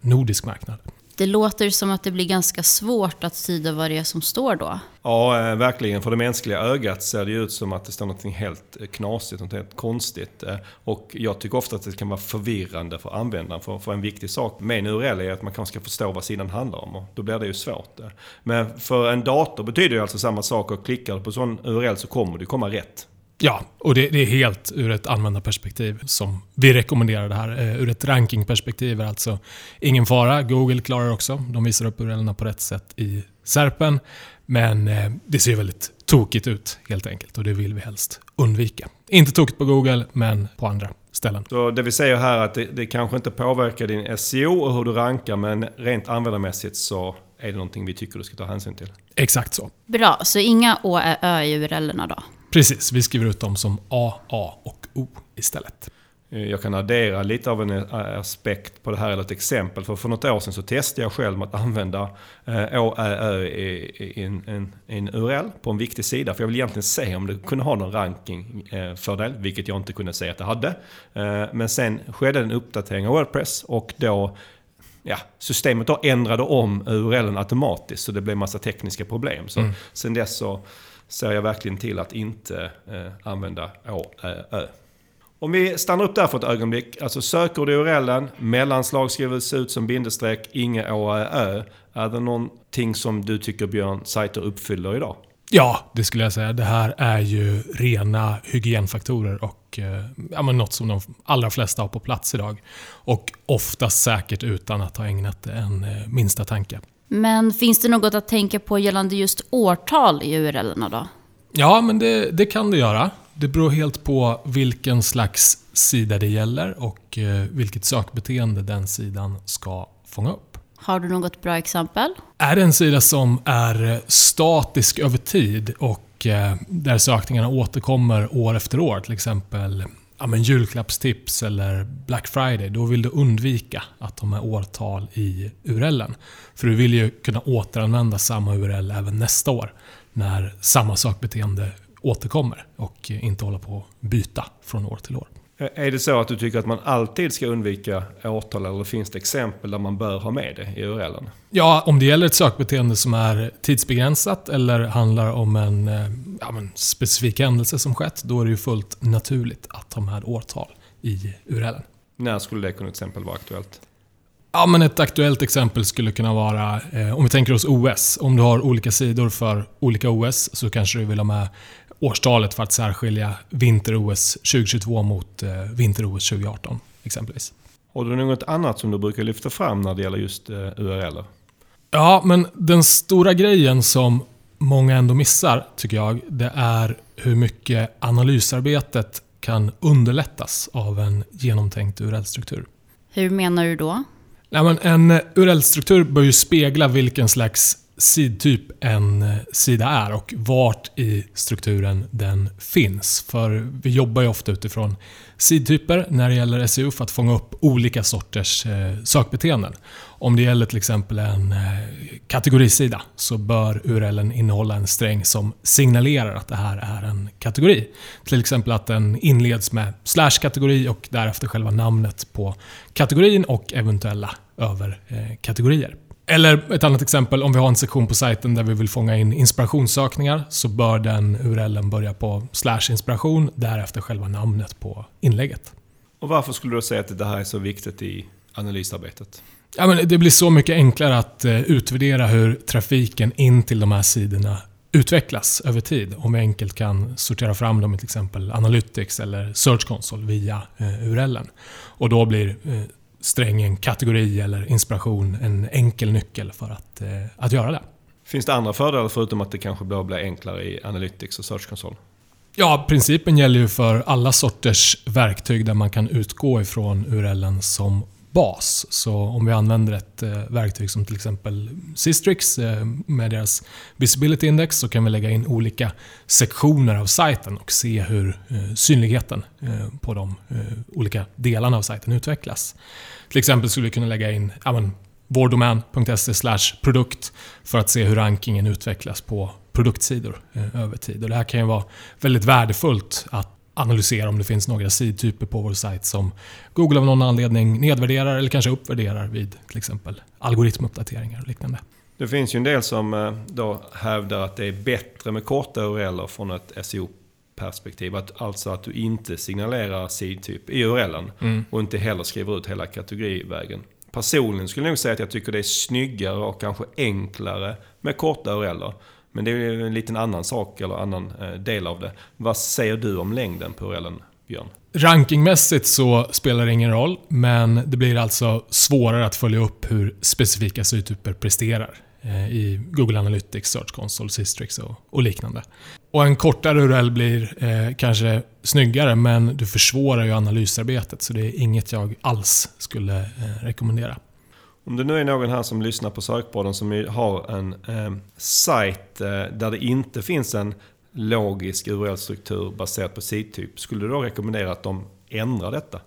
nordisk 0.00 0.44
marknad. 0.44 0.78
Det 1.18 1.26
låter 1.26 1.70
som 1.70 1.90
att 1.90 2.02
det 2.02 2.10
blir 2.10 2.24
ganska 2.24 2.62
svårt 2.62 3.24
att 3.24 3.46
tyda 3.46 3.72
vad 3.72 3.90
det 3.90 3.98
är 3.98 4.04
som 4.04 4.22
står 4.22 4.56
då. 4.56 4.78
Ja, 5.02 5.50
eh, 5.50 5.56
verkligen. 5.56 6.02
För 6.02 6.10
det 6.10 6.16
mänskliga 6.16 6.58
ögat 6.58 7.02
ser 7.02 7.24
det 7.24 7.32
ut 7.32 7.52
som 7.52 7.72
att 7.72 7.84
det 7.84 7.92
står 7.92 8.06
något 8.06 8.24
helt 8.24 8.76
eh, 8.80 8.86
knasigt, 8.86 9.42
något 9.42 9.52
helt 9.52 9.76
konstigt. 9.76 10.42
Eh, 10.42 10.56
och 10.84 11.10
jag 11.12 11.38
tycker 11.38 11.58
ofta 11.58 11.76
att 11.76 11.82
det 11.82 11.96
kan 11.96 12.08
vara 12.08 12.20
förvirrande 12.20 12.98
för 12.98 13.10
användaren. 13.10 13.62
För, 13.62 13.78
för 13.78 13.92
en 13.92 14.00
viktig 14.00 14.30
sak 14.30 14.60
med 14.60 14.78
en 14.78 14.86
URL 14.86 15.20
är 15.20 15.32
att 15.32 15.42
man 15.42 15.52
kanske 15.52 15.72
ska 15.72 15.84
förstå 15.84 16.12
vad 16.12 16.24
sidan 16.24 16.50
handlar 16.50 16.78
om. 16.78 16.96
Och 16.96 17.04
då 17.14 17.22
blir 17.22 17.38
det 17.38 17.46
ju 17.46 17.54
svårt. 17.54 18.00
Men 18.42 18.80
för 18.80 19.12
en 19.12 19.24
dator 19.24 19.64
betyder 19.64 19.96
det 19.96 20.02
alltså 20.02 20.18
samma 20.18 20.42
sak. 20.42 20.70
Och 20.70 20.84
klickar 20.84 21.14
du 21.14 21.20
på 21.20 21.32
sån 21.32 21.58
URL 21.64 21.96
så 21.96 22.06
kommer 22.06 22.38
det 22.38 22.46
komma 22.46 22.68
rätt. 22.68 23.06
Ja, 23.40 23.64
och 23.78 23.94
det, 23.94 24.08
det, 24.08 24.18
är 24.18 24.26
helt 24.26 24.72
ur 24.74 24.90
ett 24.90 25.06
användarperspektiv 25.06 25.98
som 26.04 26.42
vi 26.54 26.72
rekommenderar 26.72 27.28
det 27.28 27.34
här. 27.34 27.58
Eh, 27.58 27.82
ur 27.82 27.88
ett 27.88 28.04
rankingperspektiv 28.04 29.00
är 29.00 29.04
alltså 29.04 29.38
ingen 29.80 30.06
fara. 30.06 30.42
Google 30.42 30.80
klarar 30.80 31.12
också. 31.12 31.36
De 31.48 31.64
visar 31.64 31.86
upp 31.86 32.00
URLerna 32.00 32.34
på 32.34 32.44
rätt 32.44 32.60
sätt 32.60 32.84
i 32.96 33.22
Serpen. 33.44 34.00
Men 34.46 34.88
eh, 34.88 35.10
det 35.26 35.38
ser 35.38 35.56
väldigt 35.56 35.90
tokigt 36.06 36.46
ut 36.46 36.78
helt 36.88 37.06
enkelt 37.06 37.38
och 37.38 37.44
det 37.44 37.52
vill 37.52 37.74
vi 37.74 37.80
helst 37.80 38.20
undvika. 38.36 38.88
Inte 39.08 39.32
tokigt 39.32 39.58
på 39.58 39.64
Google, 39.64 40.04
men 40.12 40.48
på 40.56 40.66
andra 40.66 40.88
ställen. 41.12 41.44
Så 41.48 41.70
det 41.70 41.82
vi 41.82 41.92
säger 41.92 42.16
här 42.16 42.38
är 42.38 42.44
att 42.44 42.54
det, 42.54 42.64
det 42.64 42.86
kanske 42.86 43.16
inte 43.16 43.30
påverkar 43.30 43.86
din 43.86 44.18
SEO 44.18 44.60
och 44.60 44.74
hur 44.74 44.84
du 44.84 44.92
rankar, 44.92 45.36
men 45.36 45.64
rent 45.76 46.08
användarmässigt 46.08 46.76
så 46.76 47.16
är 47.38 47.46
det 47.46 47.52
någonting 47.52 47.84
vi 47.84 47.94
tycker 47.94 48.18
du 48.18 48.24
ska 48.24 48.36
ta 48.36 48.44
hänsyn 48.44 48.74
till. 48.74 48.92
Exakt 49.14 49.54
så. 49.54 49.70
Bra, 49.86 50.18
så 50.22 50.38
inga 50.38 50.78
Å, 50.82 51.00
Ö 51.22 51.42
i 51.42 51.54
URLerna 51.54 52.06
då? 52.06 52.22
Precis, 52.50 52.92
vi 52.92 53.02
skriver 53.02 53.26
ut 53.26 53.40
dem 53.40 53.56
som 53.56 53.78
A, 53.88 54.14
A 54.28 54.58
och 54.62 54.86
O 54.94 55.08
istället. 55.36 55.90
Eh, 56.30 56.50
jag 56.50 56.62
kan 56.62 56.74
addera 56.74 57.22
lite 57.22 57.50
av 57.50 57.62
en 57.62 57.70
eh, 57.70 58.18
aspekt 58.18 58.82
på 58.82 58.90
det 58.90 58.96
här, 58.96 59.10
eller 59.10 59.22
ett 59.22 59.30
exempel. 59.30 59.84
För 59.84 59.96
för 59.96 60.08
något 60.08 60.24
år 60.24 60.40
sedan 60.40 60.52
så 60.52 60.62
testade 60.62 61.02
jag 61.02 61.12
själv 61.12 61.42
att 61.42 61.54
använda 61.54 62.10
eh, 62.44 62.82
Å, 62.82 62.94
Ä, 62.98 63.16
Ö 63.16 63.44
i 63.44 64.42
en, 64.86 65.10
URL 65.12 65.50
på 65.62 65.70
en 65.70 65.78
viktig 65.78 66.04
sida. 66.04 66.34
För 66.34 66.42
jag 66.42 66.46
vill 66.46 66.56
egentligen 66.56 66.82
se 66.82 67.16
om 67.16 67.26
det 67.26 67.38
kunde 67.46 67.64
ha 67.64 67.74
någon 67.74 67.92
rankingfördel, 67.92 69.34
vilket 69.38 69.68
jag 69.68 69.76
inte 69.76 69.92
kunde 69.92 70.12
se 70.12 70.30
att 70.30 70.38
det 70.38 70.44
hade. 70.44 70.74
Men 71.52 71.68
sen 71.68 72.00
skedde 72.08 72.40
en 72.40 72.52
uppdatering 72.52 73.08
av 73.08 73.12
Wordpress 73.12 73.64
och 73.64 73.94
då 73.96 74.36
ja, 75.02 75.18
systemet 75.38 75.86
då 75.86 76.00
ändrade 76.02 76.42
om 76.42 76.88
URLen 76.88 77.38
automatiskt 77.38 78.04
så 78.04 78.12
det 78.12 78.20
blev 78.20 78.36
massa 78.36 78.58
tekniska 78.58 79.04
problem. 79.04 79.48
Så 79.48 79.60
mm. 79.60 79.72
sen 79.92 80.14
dess 80.14 80.36
så 80.36 80.60
ser 81.08 81.32
jag 81.32 81.42
verkligen 81.42 81.76
till 81.76 81.98
att 81.98 82.12
inte 82.12 82.70
eh, 82.86 83.12
använda 83.22 83.70
Å, 83.88 84.04
Ä, 84.22 84.44
Ö. 84.50 84.66
Om 85.38 85.52
vi 85.52 85.78
stannar 85.78 86.04
upp 86.04 86.14
där 86.14 86.26
för 86.26 86.38
ett 86.38 86.44
ögonblick. 86.44 87.02
Alltså 87.02 87.22
sökord 87.22 87.70
i 87.70 87.72
URLen, 87.72 88.28
mellanslag 88.38 89.10
skrivs 89.10 89.52
ut 89.52 89.70
som 89.70 89.86
bindestreck, 89.86 90.48
inga 90.52 90.94
Å, 90.94 91.16
Ä, 91.16 91.28
Ö. 91.32 91.62
Är 91.92 92.08
det 92.08 92.20
någonting 92.20 92.94
som 92.94 93.24
du 93.24 93.38
tycker 93.38 93.66
Björn, 93.66 94.00
sajter 94.04 94.40
uppfyller 94.40 94.96
idag? 94.96 95.16
Ja, 95.50 95.90
det 95.94 96.04
skulle 96.04 96.24
jag 96.24 96.32
säga. 96.32 96.52
Det 96.52 96.64
här 96.64 96.94
är 96.98 97.18
ju 97.18 97.62
rena 97.62 98.36
hygienfaktorer 98.44 99.44
och 99.44 99.78
eh, 99.78 100.04
ja, 100.30 100.42
något 100.42 100.72
som 100.72 100.88
de 100.88 101.00
allra 101.24 101.50
flesta 101.50 101.82
har 101.82 101.88
på 101.88 102.00
plats 102.00 102.34
idag. 102.34 102.62
Och 102.90 103.32
oftast 103.46 104.02
säkert 104.02 104.42
utan 104.42 104.80
att 104.80 104.96
ha 104.96 105.06
ägnat 105.06 105.46
en 105.46 105.84
eh, 105.84 106.08
minsta 106.08 106.44
tanke. 106.44 106.80
Men 107.08 107.52
finns 107.52 107.80
det 107.80 107.88
något 107.88 108.14
att 108.14 108.28
tänka 108.28 108.58
på 108.58 108.78
gällande 108.78 109.16
just 109.16 109.40
årtal 109.50 110.22
i 110.22 110.36
URLerna 110.36 110.88
då? 110.88 111.08
Ja, 111.52 111.80
men 111.80 111.98
det, 111.98 112.30
det 112.30 112.46
kan 112.46 112.70
det 112.70 112.76
göra. 112.76 113.10
Det 113.34 113.48
beror 113.48 113.70
helt 113.70 114.04
på 114.04 114.40
vilken 114.44 115.02
slags 115.02 115.58
sida 115.72 116.18
det 116.18 116.26
gäller 116.26 116.82
och 116.82 117.18
eh, 117.18 117.44
vilket 117.50 117.84
sökbeteende 117.84 118.62
den 118.62 118.86
sidan 118.86 119.36
ska 119.44 119.88
fånga 120.06 120.30
upp. 120.30 120.58
Har 120.76 121.00
du 121.00 121.08
något 121.08 121.42
bra 121.42 121.58
exempel? 121.58 122.14
Är 122.38 122.56
det 122.56 122.62
en 122.62 122.72
sida 122.72 123.00
som 123.00 123.42
är 123.44 124.00
statisk 124.06 124.98
över 124.98 125.18
tid 125.18 125.74
och 125.78 126.26
eh, 126.26 126.56
där 126.68 126.98
sökningarna 126.98 127.48
återkommer 127.48 128.36
år 128.36 128.56
efter 128.56 128.80
år, 128.80 129.00
till 129.00 129.12
exempel 129.12 129.84
ja, 130.18 130.26
men 130.26 130.42
julklappstips 130.42 131.42
eller 131.42 131.84
Black 131.84 132.28
Friday, 132.28 132.68
då 132.68 132.84
vill 132.84 133.02
du 133.02 133.08
undvika 133.08 133.82
att 133.98 134.16
de 134.16 134.32
är 134.32 134.44
årtal 134.44 135.06
i 135.14 135.50
URLen. 135.64 136.14
För 136.54 136.66
du 136.66 136.74
vill 136.74 136.94
ju 136.94 137.10
kunna 137.10 137.40
återanvända 137.40 138.18
samma 138.18 138.54
URL 138.54 138.90
även 138.90 139.18
nästa 139.18 139.50
år 139.50 139.74
när 140.12 140.54
samma 140.60 140.96
sökbeteende 140.96 141.70
återkommer 142.00 142.66
och 142.76 143.10
inte 143.10 143.44
hålla 143.44 143.58
på 143.58 143.78
att 143.78 144.00
byta 144.00 144.44
från 144.62 144.86
år 144.86 144.96
till 144.96 145.16
år. 145.16 145.28
Är 145.58 145.90
det 145.90 145.98
så 145.98 146.20
att 146.20 146.28
du 146.28 146.36
tycker 146.36 146.58
att 146.58 146.66
man 146.66 146.78
alltid 146.84 147.32
ska 147.32 147.46
undvika 147.46 148.02
årtal 148.24 148.66
eller 148.66 148.84
finns 148.84 149.10
det 149.10 149.18
exempel 149.18 149.70
där 149.70 149.78
man 149.78 149.98
bör 149.98 150.18
ha 150.18 150.30
med 150.30 150.56
det 150.56 150.80
i 150.80 150.84
URLen? 150.84 151.30
Ja, 151.50 151.82
om 151.86 151.98
det 151.98 152.06
gäller 152.06 152.26
ett 152.26 152.34
sökbeteende 152.34 152.96
som 152.96 153.14
är 153.14 153.50
tidsbegränsat 153.62 154.48
eller 154.48 154.80
handlar 154.80 155.32
om 155.32 155.56
en 155.56 155.88
eh, 155.88 156.10
ja, 156.40 156.54
specifik 156.74 157.40
händelse 157.40 157.78
som 157.78 157.94
skett, 157.94 158.22
då 158.24 158.40
är 158.40 158.44
det 158.44 158.50
ju 158.50 158.56
fullt 158.56 159.02
naturligt 159.02 159.66
att 159.70 159.94
ha 159.94 160.02
med 160.02 160.22
årtal 160.24 160.68
i 161.02 161.34
URLen. 161.46 161.82
När 162.16 162.38
skulle 162.38 162.68
det 162.68 162.72
kunna 162.72 162.90
till 162.90 162.92
exempel 162.92 163.24
vara 163.24 163.34
aktuellt? 163.34 163.80
Ja, 164.52 164.66
men 164.66 164.82
ett 164.82 165.00
aktuellt 165.00 165.42
exempel 165.42 165.84
skulle 165.84 166.12
kunna 166.12 166.34
vara, 166.34 166.80
eh, 166.92 167.18
om 167.18 167.24
vi 167.24 167.30
tänker 167.30 167.52
oss 167.52 167.64
OS. 167.64 168.18
Om 168.20 168.36
du 168.36 168.42
har 168.42 168.60
olika 168.60 168.90
sidor 168.90 169.28
för 169.28 169.64
olika 169.80 170.10
OS 170.10 170.50
så 170.52 170.70
kanske 170.70 170.98
du 170.98 171.04
vill 171.04 171.18
ha 171.18 171.24
med 171.24 171.48
årstalet 172.00 172.54
för 172.54 172.62
att 172.62 172.72
särskilja 172.72 173.34
vinter-OS 173.50 174.34
2022 174.34 175.02
mot 175.02 175.42
eh, 175.42 175.48
vinter-OS 175.74 176.28
2018 176.28 176.80
exempelvis. 177.02 177.52
Har 177.94 178.04
du 178.04 178.16
något 178.16 178.42
annat 178.42 178.78
som 178.78 178.90
du 178.90 178.98
brukar 178.98 179.22
lyfta 179.22 179.50
fram 179.50 179.80
när 179.80 179.94
det 179.94 180.02
gäller 180.02 180.18
just 180.18 180.50
eh, 180.50 180.56
URL? 180.56 181.24
Ja, 181.90 182.22
men 182.24 182.46
den 182.54 182.84
stora 182.84 183.34
grejen 183.34 183.82
som 183.82 184.24
många 184.58 184.96
ändå 184.96 185.14
missar, 185.14 185.66
tycker 185.76 185.96
jag, 185.96 186.20
det 186.28 186.52
är 186.54 186.96
hur 187.16 187.34
mycket 187.34 187.96
analysarbetet 187.98 189.22
kan 189.40 189.72
underlättas 189.80 190.68
av 190.72 191.00
en 191.00 191.24
genomtänkt 191.30 192.00
URL-struktur. 192.00 192.66
Hur 193.12 193.30
menar 193.30 193.64
du 193.64 193.76
då? 193.76 194.04
Nej, 194.50 194.62
men 194.62 194.78
en 194.82 195.20
URL-struktur 195.34 196.04
bör 196.04 196.22
ju 196.22 196.32
spegla 196.32 196.88
vilken 196.88 197.28
slags 197.28 197.76
sidtyp 197.98 198.62
en 198.84 199.22
eh, 199.22 199.36
sida 199.52 199.86
är 199.86 200.12
och 200.12 200.34
vart 200.36 200.98
i 200.98 201.24
strukturen 201.34 202.04
den 202.10 202.50
finns. 202.58 203.24
För 203.28 203.50
vi 203.82 203.90
jobbar 203.90 204.22
ju 204.22 204.28
ofta 204.28 204.52
utifrån 204.52 204.96
sidtyper 205.36 206.06
när 206.10 206.28
det 206.28 206.34
gäller 206.34 206.66
SEO 206.66 206.90
för 206.90 207.04
att 207.04 207.10
fånga 207.10 207.34
upp 207.34 207.54
olika 207.60 208.02
sorters 208.02 208.66
eh, 208.66 209.02
sökbeteenden. 209.04 209.72
Om 210.00 210.36
det 210.36 210.42
gäller 210.42 210.66
till 210.66 210.76
exempel 210.76 211.18
en 211.18 211.52
eh, 211.52 211.58
kategorisida 212.26 213.02
så 213.16 213.38
bör 213.38 213.80
URLen 213.84 214.32
innehålla 214.32 214.74
en 214.74 214.86
sträng 214.86 215.24
som 215.24 215.52
signalerar 215.62 216.34
att 216.34 216.48
det 216.48 216.56
här 216.56 216.76
är 216.76 217.08
en 217.08 217.28
kategori. 217.38 217.88
Till 218.24 218.40
exempel 218.40 218.72
att 218.72 218.86
den 218.86 219.16
inleds 219.16 219.72
med 219.72 219.92
slash-kategori 220.04 220.88
och 220.88 221.08
därefter 221.10 221.46
själva 221.46 221.70
namnet 221.70 222.32
på 222.32 222.54
kategorin 222.92 223.44
och 223.44 223.72
eventuella 223.72 224.30
överkategorier. 224.56 225.96
Eller 226.30 226.72
ett 226.72 226.84
annat 226.84 227.02
exempel, 227.02 227.42
om 227.42 227.52
vi 227.52 227.58
har 227.58 227.68
en 227.68 227.76
sektion 227.76 228.06
på 228.06 228.14
sajten 228.14 228.54
där 228.54 228.62
vi 228.62 228.74
vill 228.74 228.88
fånga 228.88 229.16
in 229.16 229.32
inspirationssökningar 229.32 230.44
så 230.48 230.68
bör 230.68 230.98
den 230.98 231.36
URLen 231.36 231.90
börja 231.90 232.14
på 232.14 232.46
slash 232.52 232.80
inspiration, 232.90 233.50
därefter 233.54 234.00
själva 234.00 234.28
namnet 234.28 234.80
på 234.80 235.06
inlägget. 235.20 235.72
Och 236.20 236.28
varför 236.28 236.52
skulle 236.52 236.76
du 236.76 236.82
säga 236.82 237.00
att 237.00 237.18
det 237.18 237.24
här 237.24 237.38
är 237.38 237.44
så 237.44 237.58
viktigt 237.58 238.02
i 238.02 238.24
analysarbetet? 238.54 239.42
Ja, 239.76 239.86
men 239.86 240.08
det 240.08 240.18
blir 240.18 240.30
så 240.30 240.50
mycket 240.50 240.74
enklare 240.74 241.18
att 241.18 241.44
eh, 241.44 241.60
utvärdera 241.60 242.26
hur 242.26 242.54
trafiken 242.54 243.32
in 243.36 243.62
till 243.62 243.80
de 243.80 243.92
här 243.92 244.02
sidorna 244.02 244.58
utvecklas 244.92 245.62
över 245.64 245.80
tid. 245.80 246.14
Om 246.18 246.32
vi 246.32 246.38
enkelt 246.38 246.74
kan 246.74 247.16
sortera 247.16 247.54
fram 247.54 247.80
dem 247.80 247.94
i 247.94 247.98
till 247.98 248.06
exempel 248.06 248.52
Analytics 248.52 249.20
eller 249.20 249.52
Search 249.52 249.86
Console 249.86 250.26
via 250.26 250.62
eh, 250.76 251.08
URLen. 251.08 251.46
Och 251.70 252.08
då 252.08 252.26
blir 252.26 252.48
eh, 252.48 252.82
strängen 253.20 253.76
kategori 253.76 254.40
eller 254.40 254.70
inspiration 254.70 255.38
en 255.42 255.68
enkel 255.72 256.12
nyckel 256.12 256.52
för 256.52 256.70
att, 256.70 257.00
eh, 257.00 257.08
att 257.36 257.52
göra 257.52 257.72
det. 257.72 257.80
Finns 258.24 258.46
det 258.46 258.54
andra 258.54 258.72
fördelar 258.72 259.08
förutom 259.08 259.40
att 259.40 259.50
det 259.50 259.58
kanske 259.58 259.84
blir 259.84 260.16
enklare 260.16 260.64
i 260.64 260.80
Analytics 260.84 261.38
och 261.38 261.44
Search 261.44 261.68
Console? 261.68 261.96
Ja, 262.54 262.84
principen 262.88 263.38
gäller 263.38 263.60
ju 263.60 263.68
för 263.68 264.02
alla 264.06 264.32
sorters 264.32 265.02
verktyg 265.06 265.64
där 265.64 265.74
man 265.74 265.90
kan 265.90 266.08
utgå 266.08 266.60
ifrån 266.60 267.06
URLen 267.06 267.62
som 267.62 268.04
bas. 268.38 268.86
Så 268.90 269.14
om 269.14 269.46
vi 269.46 269.52
använder 269.52 269.92
ett 269.92 270.22
eh, 270.22 270.30
verktyg 270.50 270.90
som 270.90 271.04
till 271.04 271.14
exempel 271.14 271.70
Sistrix 271.94 272.58
eh, 272.58 272.84
med 273.06 273.30
deras 273.30 273.62
Visibility 273.96 274.46
Index 274.46 274.78
så 274.78 274.88
kan 274.88 275.04
vi 275.04 275.10
lägga 275.10 275.30
in 275.30 275.46
olika 275.46 275.92
sektioner 276.26 276.94
av 276.94 277.06
sajten 277.06 277.56
och 277.56 277.72
se 277.72 278.02
hur 278.02 278.28
eh, 278.48 278.74
synligheten 278.74 279.44
eh, 279.60 279.88
på 280.00 280.14
de 280.14 280.34
eh, 280.48 280.56
olika 280.88 281.26
delarna 281.36 281.76
av 281.76 281.82
sajten 281.82 282.12
utvecklas. 282.12 282.74
Till 283.28 283.38
exempel 283.38 283.70
skulle 283.70 283.84
vi 283.84 283.90
kunna 283.90 284.06
lägga 284.06 284.30
in 284.32 284.52
ja, 284.64 284.90
vårdomän.se 285.28 286.32
produkt 286.82 287.32
för 287.64 287.78
att 287.78 287.90
se 287.90 288.04
hur 288.04 288.16
rankingen 288.16 288.66
utvecklas 288.66 289.20
på 289.20 289.50
produktsidor 289.72 290.40
eh, 290.52 290.82
över 290.82 290.96
tid. 290.96 291.22
Och 291.22 291.30
det 291.30 291.36
här 291.36 291.44
kan 291.44 291.60
ju 291.60 291.66
vara 291.66 291.84
väldigt 292.20 292.44
värdefullt 292.44 293.26
att 293.30 293.57
analysera 293.78 294.28
om 294.28 294.38
det 294.38 294.44
finns 294.44 294.68
några 294.68 294.90
sidtyper 294.90 295.46
på 295.46 295.60
vår 295.60 295.72
sajt 295.72 296.04
som 296.04 296.32
Google 296.72 296.98
av 296.98 297.06
någon 297.06 297.22
anledning 297.22 297.80
nedvärderar 297.80 298.38
eller 298.38 298.50
kanske 298.50 298.70
uppvärderar 298.70 299.26
vid 299.26 299.56
till 299.68 299.78
exempel 299.78 300.22
algoritmuppdateringar 300.38 301.40
och 301.40 301.48
liknande. 301.48 301.78
Det 302.16 302.28
finns 302.28 302.54
ju 302.54 302.56
en 302.56 302.64
del 302.64 302.82
som 302.82 303.14
eh, 303.14 303.32
då 303.46 303.82
hävdar 303.92 304.40
att 304.40 304.56
det 304.56 304.64
är 304.64 304.72
bättre 304.72 305.32
med 305.32 305.44
korta 305.44 305.80
URLer 305.80 306.26
från 306.26 306.50
ett 306.50 306.72
SEO-perspektiv. 306.82 308.16
Att, 308.16 308.42
alltså 308.42 308.70
att 308.70 308.82
du 308.82 308.92
inte 308.92 309.36
signalerar 309.36 310.08
sidtyp 310.08 310.70
i 310.70 310.84
URLen 310.84 311.32
mm. 311.40 311.64
och 311.70 311.80
inte 311.80 311.98
heller 311.98 312.24
skriver 312.24 312.58
ut 312.58 312.66
hela 312.66 312.86
kategorivägen. 312.86 313.80
Personligen 314.10 314.68
skulle 314.68 314.86
jag 314.86 314.90
nog 314.90 314.98
säga 314.98 315.12
att 315.12 315.18
jag 315.18 315.30
tycker 315.30 315.52
det 315.52 315.58
är 315.58 315.62
snyggare 315.62 316.36
och 316.36 316.60
kanske 316.60 316.84
enklare 316.96 317.76
med 318.00 318.16
korta 318.16 318.52
URLer. 318.52 318.92
Men 319.38 319.44
det 319.44 319.50
är 319.50 319.54
ju 319.54 319.86
en 319.86 319.94
liten 319.94 320.16
annan 320.16 320.44
sak, 320.44 320.80
eller 320.80 320.94
annan 320.94 321.32
eh, 321.40 321.50
del 321.50 321.86
av 321.86 322.00
det. 322.00 322.12
Vad 322.36 322.56
säger 322.56 322.96
du 322.96 323.16
om 323.16 323.32
längden 323.32 323.72
på 323.72 323.84
URLen, 323.84 324.22
Björn? 324.48 324.66
Rankingmässigt 324.94 325.86
så 325.86 326.26
spelar 326.30 326.66
det 326.66 326.72
ingen 326.72 326.90
roll, 326.90 327.18
men 327.28 327.82
det 327.86 327.96
blir 327.96 328.16
alltså 328.16 328.64
svårare 328.70 329.26
att 329.26 329.36
följa 329.36 329.58
upp 329.58 329.90
hur 329.90 330.16
specifika 330.20 330.84
sytyper 330.84 331.32
presterar 331.32 331.94
eh, 332.22 332.48
i 332.48 332.80
Google 332.90 333.18
Analytics, 333.18 333.70
Search 333.70 333.92
Console, 333.92 334.30
Systrix 334.30 334.78
och, 334.78 334.94
och 335.10 335.22
liknande. 335.22 335.62
Och 336.12 336.26
en 336.26 336.36
kortare 336.36 336.80
URL 336.80 337.10
blir 337.10 337.64
eh, 337.64 337.94
kanske 337.94 338.42
snyggare, 338.62 339.14
men 339.14 339.56
du 339.56 339.66
försvårar 339.66 340.24
ju 340.24 340.32
analysarbetet, 340.32 341.22
så 341.22 341.32
det 341.32 341.46
är 341.46 341.62
inget 341.62 341.92
jag 341.92 342.14
alls 342.20 342.68
skulle 342.78 343.18
eh, 343.20 343.62
rekommendera. 343.62 344.16
Om 344.88 344.96
det 344.96 345.04
nu 345.04 345.20
är 345.20 345.24
någon 345.24 345.50
här 345.50 345.62
som 345.62 345.82
lyssnar 345.82 346.10
på 346.10 346.20
Sökpodden 346.20 346.74
som 346.74 347.06
har 347.08 347.50
en 347.50 347.72
eh, 347.72 348.16
sajt 348.36 349.20
eh, 349.20 349.28
där 349.28 349.70
det 349.70 349.78
inte 349.78 350.22
finns 350.22 350.54
en 350.54 350.74
logisk 351.12 351.88
URL-struktur 351.88 352.70
baserad 352.70 353.14
på 353.14 353.20
sidtyp. 353.20 353.80
Skulle 353.80 354.00
du 354.00 354.08
då 354.08 354.22
rekommendera 354.22 354.72
att 354.72 354.82
de 354.82 355.04
ändrar 355.28 355.70
detta? 355.70 356.00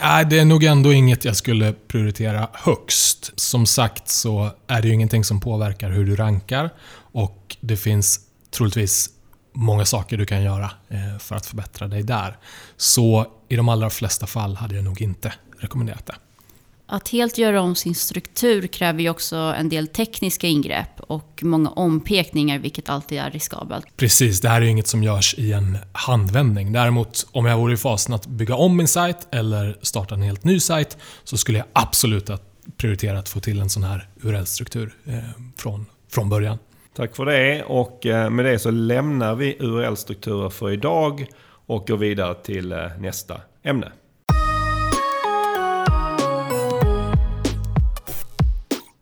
Nej, 0.00 0.24
det 0.24 0.38
är 0.38 0.44
nog 0.44 0.64
ändå 0.64 0.92
inget 0.92 1.24
jag 1.24 1.36
skulle 1.36 1.72
prioritera 1.72 2.48
högst. 2.52 3.32
Som 3.40 3.66
sagt 3.66 4.08
så 4.08 4.50
är 4.66 4.82
det 4.82 4.88
ju 4.88 4.94
ingenting 4.94 5.24
som 5.24 5.40
påverkar 5.40 5.90
hur 5.90 6.06
du 6.06 6.16
rankar 6.16 6.70
och 6.98 7.56
det 7.60 7.76
finns 7.76 8.20
troligtvis 8.50 9.10
många 9.52 9.84
saker 9.84 10.16
du 10.16 10.26
kan 10.26 10.42
göra 10.42 10.70
eh, 10.88 11.18
för 11.18 11.36
att 11.36 11.46
förbättra 11.46 11.88
dig 11.88 12.02
där. 12.02 12.36
Så 12.76 13.26
i 13.48 13.56
de 13.56 13.68
allra 13.68 13.90
flesta 13.90 14.26
fall 14.26 14.56
hade 14.56 14.74
jag 14.74 14.84
nog 14.84 15.02
inte 15.02 15.32
rekommenderat 15.58 16.06
det. 16.06 16.14
Att 16.88 17.08
helt 17.08 17.38
göra 17.38 17.60
om 17.60 17.74
sin 17.74 17.94
struktur 17.94 18.66
kräver 18.66 19.00
ju 19.00 19.10
också 19.10 19.36
en 19.36 19.68
del 19.68 19.88
tekniska 19.88 20.46
ingrepp 20.46 21.00
och 21.00 21.40
många 21.42 21.70
ompekningar, 21.70 22.58
vilket 22.58 22.88
alltid 22.88 23.18
är 23.18 23.30
riskabelt. 23.30 23.86
Precis, 23.96 24.40
det 24.40 24.48
här 24.48 24.60
är 24.60 24.64
ju 24.64 24.70
inget 24.70 24.86
som 24.86 25.02
görs 25.02 25.34
i 25.38 25.52
en 25.52 25.78
handvändning. 25.92 26.72
Däremot, 26.72 27.26
om 27.32 27.46
jag 27.46 27.58
vore 27.58 27.74
i 27.74 27.76
fasen 27.76 28.14
att 28.14 28.26
bygga 28.26 28.54
om 28.54 28.76
min 28.76 28.88
sajt 28.88 29.28
eller 29.30 29.78
starta 29.82 30.14
en 30.14 30.22
helt 30.22 30.44
ny 30.44 30.60
sajt, 30.60 30.96
så 31.24 31.36
skulle 31.36 31.58
jag 31.58 31.66
absolut 31.72 32.30
prioritera 32.76 33.18
att 33.18 33.28
få 33.28 33.40
till 33.40 33.60
en 33.60 33.70
sån 33.70 33.82
här 33.84 34.08
URL-struktur 34.22 34.94
eh, 35.04 35.18
från, 35.56 35.86
från 36.10 36.28
början. 36.28 36.58
Tack 36.96 37.16
för 37.16 37.26
det 37.26 37.62
och 37.62 38.06
eh, 38.06 38.30
med 38.30 38.44
det 38.44 38.58
så 38.58 38.70
lämnar 38.70 39.34
vi 39.34 39.56
URL-strukturer 39.60 40.50
för 40.50 40.70
idag 40.70 41.26
och 41.66 41.86
går 41.86 41.96
vidare 41.96 42.34
till 42.34 42.72
eh, 42.72 42.78
nästa 42.98 43.40
ämne. 43.62 43.92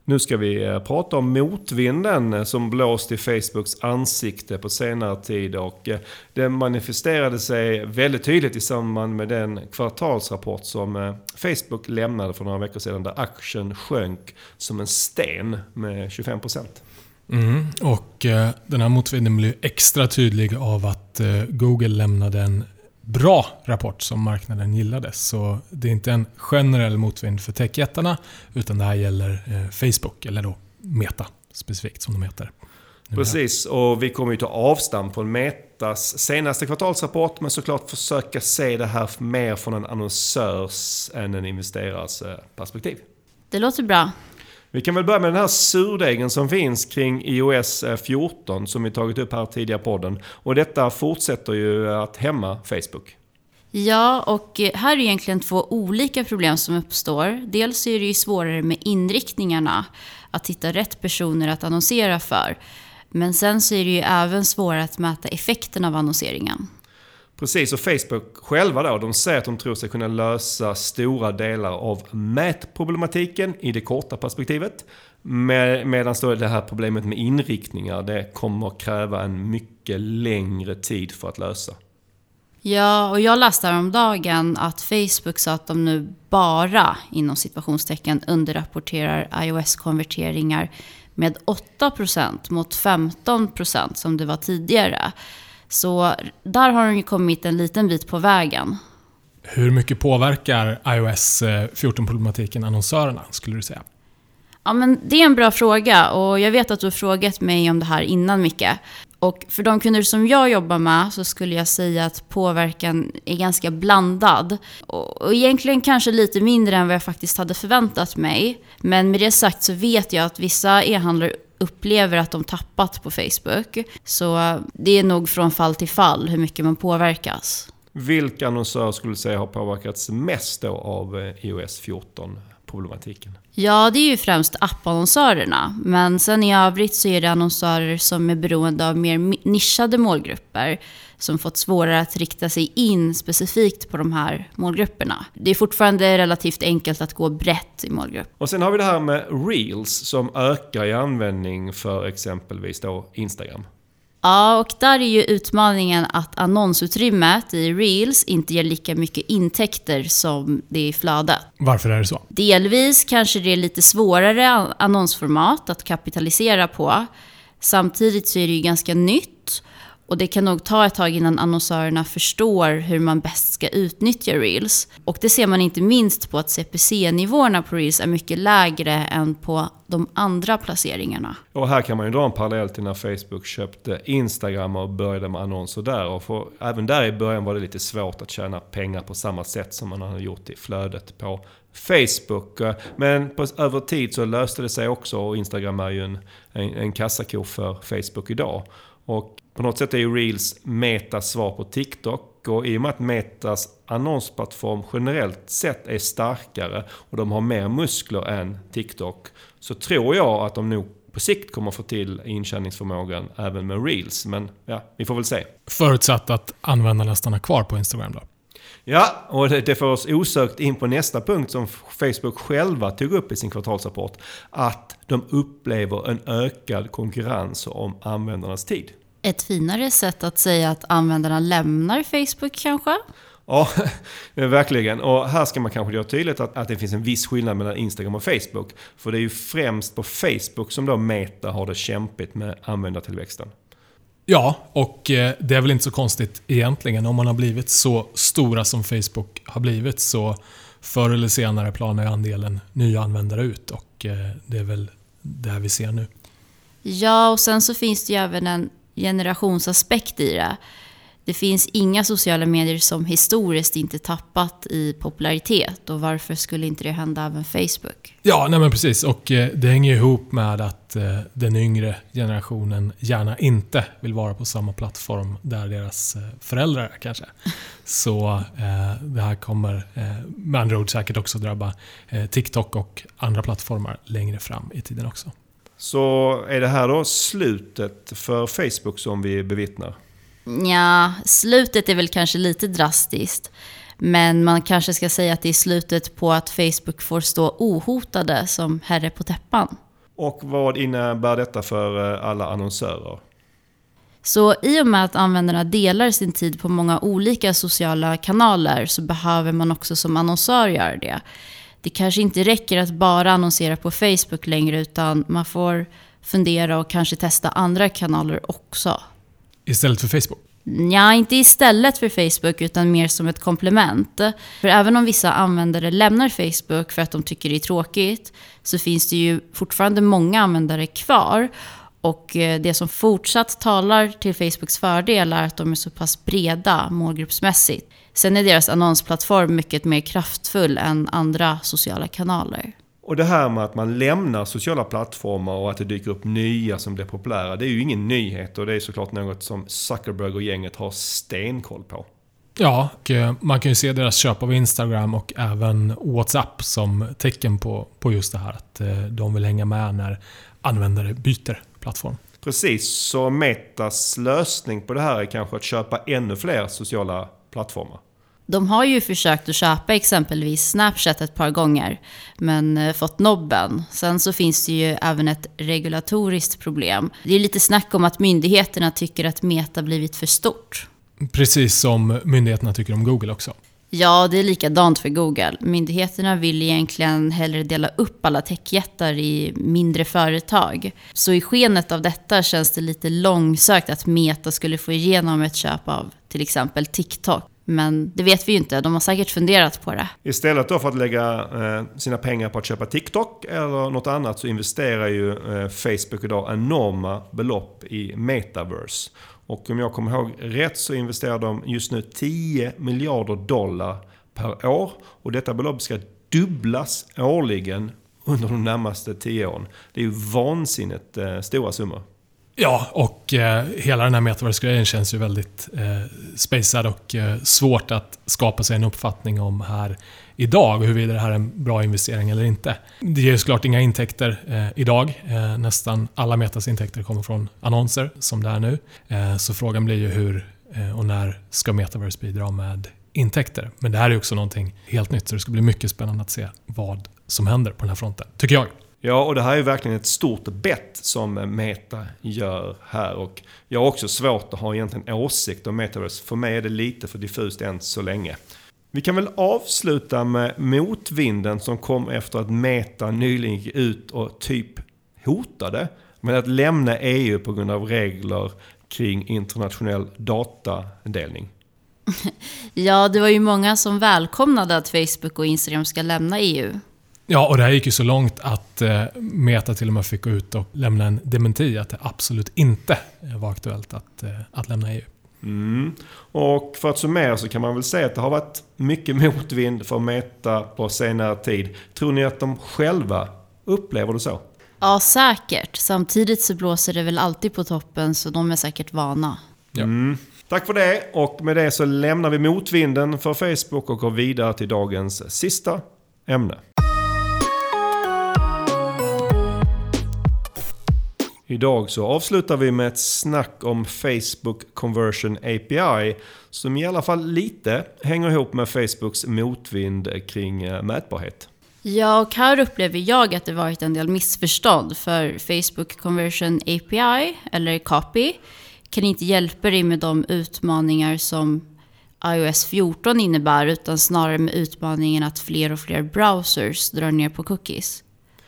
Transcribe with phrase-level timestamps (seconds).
[0.07, 5.17] Nu ska vi eh, prata om motvinden eh, som blåst i Facebooks ansikte på senare
[5.23, 5.57] tid.
[5.57, 5.99] Och eh,
[6.33, 12.59] det manifesterade sig väldigt tydligt i samband med den kvartalsrapport som Facebook lämnade för några
[12.59, 16.67] veckor sedan där aktien sjönk som en sten med 25%.
[17.33, 18.27] Mm, och
[18.67, 22.65] den här motvinden blev extra tydlig av att Google lämnade en
[23.07, 25.13] bra rapport som marknaden gillade.
[25.13, 28.19] Så det är inte en generell motvind för techjättarna
[28.55, 32.51] utan det här gäller eh, Facebook, eller då Meta specifikt som de heter.
[33.11, 38.77] Precis, och vi kommer ju ta avstamp från Metas senaste kvartalsrapport men såklart försöka se
[38.77, 42.99] det här mer från en annonsörs än en investerares eh, perspektiv.
[43.51, 44.11] Det låter bra.
[44.75, 48.91] Vi kan väl börja med den här surdegen som finns kring iOS 14 som vi
[48.91, 50.23] tagit upp här tidigare i podden.
[50.27, 53.17] Och detta fortsätter ju att hämma Facebook.
[53.71, 57.43] Ja, och eh, här är egentligen två olika problem som uppstår.
[57.47, 59.85] Dels är det ju svårare med inriktningarna,
[60.31, 62.59] att hitta rätt personer att annonsera för.
[63.09, 66.69] Men sen så är det ju även svårare att mäta effekten av annonseringen.
[67.37, 71.73] Precis, och Facebook själva då, de säger att de tror sig kunna lösa stora delar
[71.73, 74.85] av mätproblematiken i det korta perspektivet.
[75.23, 81.13] Med, medan då det här problemet med inriktningar, det kommer kräva en mycket längre tid
[81.13, 81.73] för att lösa.
[82.67, 89.29] Ja, och jag läste häromdagen att Facebook sa att de nu bara, inom situationstecken, underrapporterar
[89.43, 90.71] iOS-konverteringar
[91.15, 91.37] med
[91.81, 95.13] 8% mot 15% som det var tidigare.
[95.75, 98.77] Så där har de ju kommit en liten bit på vägen.
[99.43, 101.43] Hur mycket påverkar iOS
[101.75, 103.83] 14-problematiken annonsörerna, skulle du säga?
[104.65, 107.71] Ja, men det är en bra fråga och jag vet att du har frågat mig
[107.71, 108.69] om det här innan, Micke.
[109.19, 113.37] Och för de kunder som jag jobbar med så skulle jag säga att påverkan är
[113.37, 114.57] ganska blandad.
[114.87, 118.65] Och egentligen kanske lite mindre än vad jag faktiskt hade förväntat mig.
[118.79, 121.33] Men med det sagt så vet jag att vissa e-handlare
[121.65, 123.79] upplever att de tappat på Facebook.
[124.05, 127.69] Så det är nog från fall till fall hur mycket man påverkas.
[127.93, 132.39] Vilka annonsörer skulle du säga har påverkats mest då av eh, iOS 14?
[132.75, 133.39] Problematiken?
[133.53, 135.79] Ja, det är ju främst appannonsörerna.
[135.85, 140.81] Men sen i övrigt så är det annonsörer som är beroende av mer nischade målgrupper
[141.19, 145.27] som fått svårare att rikta sig in specifikt på de här målgrupperna.
[145.35, 148.29] Det är fortfarande relativt enkelt att gå brett i målgrupp.
[148.39, 153.11] Och sen har vi det här med Reels som ökar i användning för exempelvis då
[153.13, 153.65] Instagram.
[154.25, 160.03] Ja, och där är ju utmaningen att annonsutrymmet i Reels inte ger lika mycket intäkter
[160.03, 161.39] som det är i flödet.
[161.59, 162.23] Varför är det så?
[162.29, 167.07] Delvis kanske det är lite svårare annonsformat att kapitalisera på.
[167.61, 169.34] Samtidigt så är det ju ganska nytt
[170.07, 174.33] och det kan nog ta ett tag innan annonsörerna förstår hur man bäst ska utnyttja
[174.33, 174.89] Reels.
[175.05, 179.35] Och det ser man inte minst på att CPC-nivåerna på Reels är mycket lägre än
[179.35, 181.37] på de andra placeringarna.
[181.53, 185.29] Och här kan man ju dra en parallell till när Facebook köpte Instagram och började
[185.29, 186.07] med annonser där.
[186.07, 189.45] Och för, även där i början var det lite svårt att tjäna pengar på samma
[189.45, 191.41] sätt som man hade gjort i flödet på
[191.73, 192.61] Facebook.
[192.97, 196.19] Men på, över tid så löste det sig också och Instagram är ju en,
[196.53, 198.63] en, en kassako för Facebook idag.
[199.05, 202.49] Och på något sätt är ju Reels Metas svar på TikTok.
[202.49, 207.69] Och i och med att Metas annonsplattform generellt sett är starkare och de har mer
[207.69, 209.27] muskler än TikTok
[209.61, 214.27] så tror jag att de nog på sikt kommer få till intjäningsförmågan även med Reels.
[214.27, 215.45] Men ja, vi får väl se.
[215.67, 218.21] Förutsatt att användarna stannar kvar på Instagram då?
[218.85, 221.67] Ja, och det får oss osökt in på nästa punkt som
[221.99, 224.13] Facebook själva tog upp i sin kvartalsrapport.
[224.51, 228.93] Att de upplever en ökad konkurrens om användarnas tid.
[229.25, 232.97] Ett finare sätt att säga att användarna lämnar Facebook kanske?
[233.47, 233.69] Ja,
[234.35, 235.01] verkligen.
[235.01, 237.77] Och här ska man kanske göra tydligt att, att det finns en viss skillnad mellan
[237.77, 238.73] Instagram och Facebook.
[238.97, 243.49] För det är ju främst på Facebook som då Meta har det kämpigt med användartillväxten.
[244.27, 247.07] Ja, och eh, det är väl inte så konstigt egentligen.
[247.07, 250.37] Om man har blivit så stora som Facebook har blivit så
[250.81, 254.91] förr eller senare planar andelen nya användare ut och eh, det är väl
[255.23, 256.07] det vi ser nu.
[256.83, 260.57] Ja, och sen så finns det ju även en generationsaspekt i det.
[261.25, 266.85] Det finns inga sociala medier som historiskt inte tappat i popularitet och varför skulle inte
[266.85, 268.15] det hända även Facebook?
[268.23, 269.05] Ja, nej men precis.
[269.05, 274.35] Och eh, det hänger ihop med att eh, den yngre generationen gärna inte vill vara
[274.35, 277.25] på samma plattform där deras eh, föräldrar är kanske.
[277.85, 278.43] Så
[279.01, 279.87] det här kommer
[280.37, 281.75] med andra ord säkert också drabba
[282.31, 285.31] TikTok och andra plattformar längre fram i tiden också.
[285.85, 289.95] Så är det här då slutet för Facebook som vi bevittnar?
[290.71, 293.51] Ja, slutet är väl kanske lite drastiskt.
[293.99, 298.47] Men man kanske ska säga att det är slutet på att Facebook får stå ohotade
[298.47, 299.77] som herre på täppan.
[300.17, 303.19] Och vad innebär detta för eh, alla annonsörer?
[304.23, 309.03] Så i och med att användarna delar sin tid på många olika sociala kanaler så
[309.03, 311.21] behöver man också som annonsör göra det.
[311.85, 315.87] Det kanske inte räcker att bara annonsera på Facebook längre utan man får
[316.23, 319.01] fundera och kanske testa andra kanaler också.
[319.65, 320.39] Istället för Facebook?
[320.93, 324.21] Ja, inte istället för Facebook utan mer som ett komplement.
[324.61, 328.79] För även om vissa användare lämnar Facebook för att de tycker det är tråkigt så
[328.79, 331.49] finns det ju fortfarande många användare kvar.
[332.01, 336.25] Och eh, det som fortsatt talar till Facebooks fördel är att de är så pass
[336.25, 337.91] breda målgruppsmässigt.
[338.15, 342.73] Sen är deras annonsplattform mycket mer kraftfull än andra sociala kanaler.
[343.03, 346.79] Och det här med att man lämnar sociala plattformar och att det dyker upp nya
[346.79, 350.33] som blir populära, det är ju ingen nyhet och det är såklart något som Zuckerberg
[350.33, 352.07] och gänget har stenkoll på.
[352.59, 357.15] Ja, och eh, man kan ju se deras köp av Instagram och även WhatsApp som
[357.19, 358.51] tecken på, på just det här.
[358.51, 360.21] Att eh, de vill hänga med när
[360.61, 362.17] användare byter plattform.
[362.45, 368.01] Precis, så Metas lösning på det här är kanske att köpa ännu fler sociala plattformar.
[368.47, 372.01] De har ju försökt att köpa exempelvis Snapchat ett par gånger,
[372.39, 373.83] men eh, fått nobben.
[373.91, 377.11] Sen så finns det ju även ett regulatoriskt problem.
[377.23, 380.89] Det är lite snack om att myndigheterna tycker att Meta blivit för stort.
[381.33, 383.55] Precis som myndigheterna tycker om Google också.
[383.91, 385.57] Ja, det är likadant för Google.
[385.61, 390.93] Myndigheterna vill egentligen hellre dela upp alla techjättar i mindre företag.
[391.13, 395.57] Så i skenet av detta känns det lite långsökt att Meta skulle få igenom ett
[395.57, 397.43] köp av till exempel TikTok.
[397.65, 400.09] Men det vet vi ju inte, de har säkert funderat på det.
[400.23, 404.39] Istället då för att lägga eh, sina pengar på att köpa TikTok eller något annat
[404.39, 409.11] så investerar ju eh, Facebook idag enorma belopp i metaverse.
[409.47, 413.97] Och om jag kommer ihåg rätt så investerar de just nu 10 miljarder dollar
[414.35, 414.93] per år.
[415.23, 417.93] Och detta belopp ska dubblas årligen
[418.25, 419.67] under de närmaste 10 åren.
[419.93, 422.03] Det är ju vansinnigt eh, stora summor.
[422.57, 427.91] Ja, och eh, hela den här metaverse-grejen känns ju väldigt eh, spacad och eh, svårt
[427.91, 429.97] att skapa sig en uppfattning om här
[430.37, 432.77] idag, huruvida det här är en bra investering eller inte.
[433.01, 435.23] Det ger såklart inga intäkter eh, idag.
[435.27, 438.79] Eh, nästan alla Metas intäkter kommer från annonser, som det är nu.
[439.09, 443.71] Eh, så frågan blir ju hur eh, och när ska Metaverse bidra med intäkter?
[443.79, 446.31] Men det här är också någonting helt nytt, så det ska bli mycket spännande att
[446.31, 448.67] se vad som händer på den här fronten, tycker jag.
[449.07, 453.15] Ja, och det här är verkligen ett stort bett som Meta gör här.
[453.15, 456.25] Och jag har också svårt att ha egentligen åsikt om Metaverse.
[456.25, 458.37] För mig är det lite för diffust än så länge.
[458.91, 464.41] Vi kan väl avsluta med motvinden som kom efter att Meta nyligen gick ut och
[464.41, 464.81] typ
[465.25, 465.89] hotade
[466.21, 468.53] med att lämna EU på grund av regler
[468.89, 471.49] kring internationell datadelning.
[472.75, 476.81] Ja, det var ju många som välkomnade att Facebook och Instagram ska lämna EU.
[477.27, 480.23] Ja, och det här gick ju så långt att eh, Meta till och med fick
[480.23, 482.99] gå ut och lämna en dementi att det absolut inte
[483.37, 485.03] var aktuellt att, eh, att lämna EU.
[485.43, 485.95] Mm.
[486.33, 489.87] Och för att summera så kan man väl säga att det har varit mycket motvind
[489.87, 491.69] för Meta på senare tid.
[491.95, 493.29] Tror ni att de själva
[493.65, 494.41] upplever det så?
[494.81, 495.77] Ja, säkert.
[495.77, 499.39] Samtidigt så blåser det väl alltid på toppen, så de är säkert vana.
[499.73, 499.83] Ja.
[499.83, 500.19] Mm.
[500.49, 504.53] Tack för det och med det så lämnar vi motvinden för Facebook och går vidare
[504.53, 505.81] till dagens sista
[506.27, 506.55] ämne.
[511.47, 516.17] Idag så avslutar vi med ett snack om Facebook Conversion API
[516.51, 521.49] som i alla fall lite hänger ihop med Facebooks motvind kring eh, mätbarhet.
[521.83, 527.37] Ja, och här upplever jag att det varit en del missförstånd för Facebook Conversion API,
[527.53, 528.33] eller COPY,
[528.91, 531.61] kan inte hjälpa dig med de utmaningar som
[532.27, 537.43] iOS 14 innebär, utan snarare med utmaningen att fler och fler browsers drar ner på
[537.43, 538.04] cookies.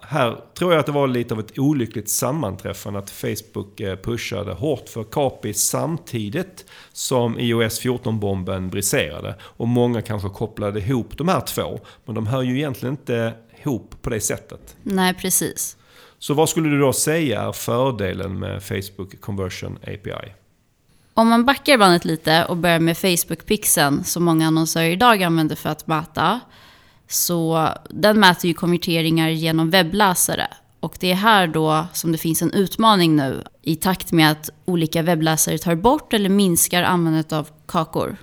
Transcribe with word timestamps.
Här 0.08 0.40
tror 0.54 0.72
jag 0.72 0.80
att 0.80 0.86
det 0.86 0.92
var 0.92 1.08
lite 1.08 1.34
av 1.34 1.40
ett 1.40 1.58
olyckligt 1.58 2.10
sammanträffande 2.10 2.98
att 2.98 3.10
Facebook 3.10 3.80
eh, 3.80 3.96
pushade 3.96 4.52
hårt 4.52 4.88
för 4.88 5.04
Capi 5.04 5.54
samtidigt 5.54 6.64
som 6.92 7.38
iOS 7.38 7.82
14-bomben 7.82 8.70
briserade. 8.70 9.34
Och 9.42 9.68
många 9.68 10.02
kanske 10.02 10.28
kopplade 10.28 10.80
ihop 10.80 11.18
de 11.18 11.28
här 11.28 11.40
två, 11.40 11.80
men 12.04 12.14
de 12.14 12.26
hör 12.26 12.42
ju 12.42 12.56
egentligen 12.56 12.92
inte 12.92 13.32
ihop 13.62 13.94
på 14.02 14.10
det 14.10 14.20
sättet. 14.20 14.76
Nej, 14.82 15.14
precis. 15.14 15.76
Så 16.18 16.34
vad 16.34 16.48
skulle 16.48 16.68
du 16.68 16.80
då 16.80 16.92
säga 16.92 17.42
är 17.42 17.52
fördelen 17.52 18.38
med 18.38 18.62
Facebook 18.62 19.20
Conversion 19.20 19.78
API? 19.82 20.32
Om 21.14 21.28
man 21.28 21.44
backar 21.44 21.78
bandet 21.78 22.04
lite 22.04 22.44
och 22.44 22.56
börjar 22.56 22.80
med 22.80 22.96
Facebook-pixeln 22.96 24.02
som 24.02 24.24
många 24.24 24.46
annonsörer 24.46 24.90
idag 24.90 25.22
använder 25.22 25.56
för 25.56 25.70
att 25.70 25.86
mäta. 25.86 26.40
Så 27.08 27.68
den 27.90 28.20
mäter 28.20 28.48
ju 28.48 28.54
konverteringar 28.54 29.28
genom 29.28 29.70
webbläsare. 29.70 30.46
Och 30.80 30.96
det 31.00 31.10
är 31.10 31.14
här 31.14 31.46
då 31.46 31.86
som 31.92 32.12
det 32.12 32.18
finns 32.18 32.42
en 32.42 32.52
utmaning 32.52 33.16
nu 33.16 33.44
i 33.62 33.76
takt 33.76 34.12
med 34.12 34.30
att 34.30 34.50
olika 34.64 35.02
webbläsare 35.02 35.58
tar 35.58 35.74
bort 35.74 36.12
eller 36.12 36.28
minskar 36.28 36.82
användandet 36.82 37.32
av 37.32 37.48
kakor. 37.66 38.16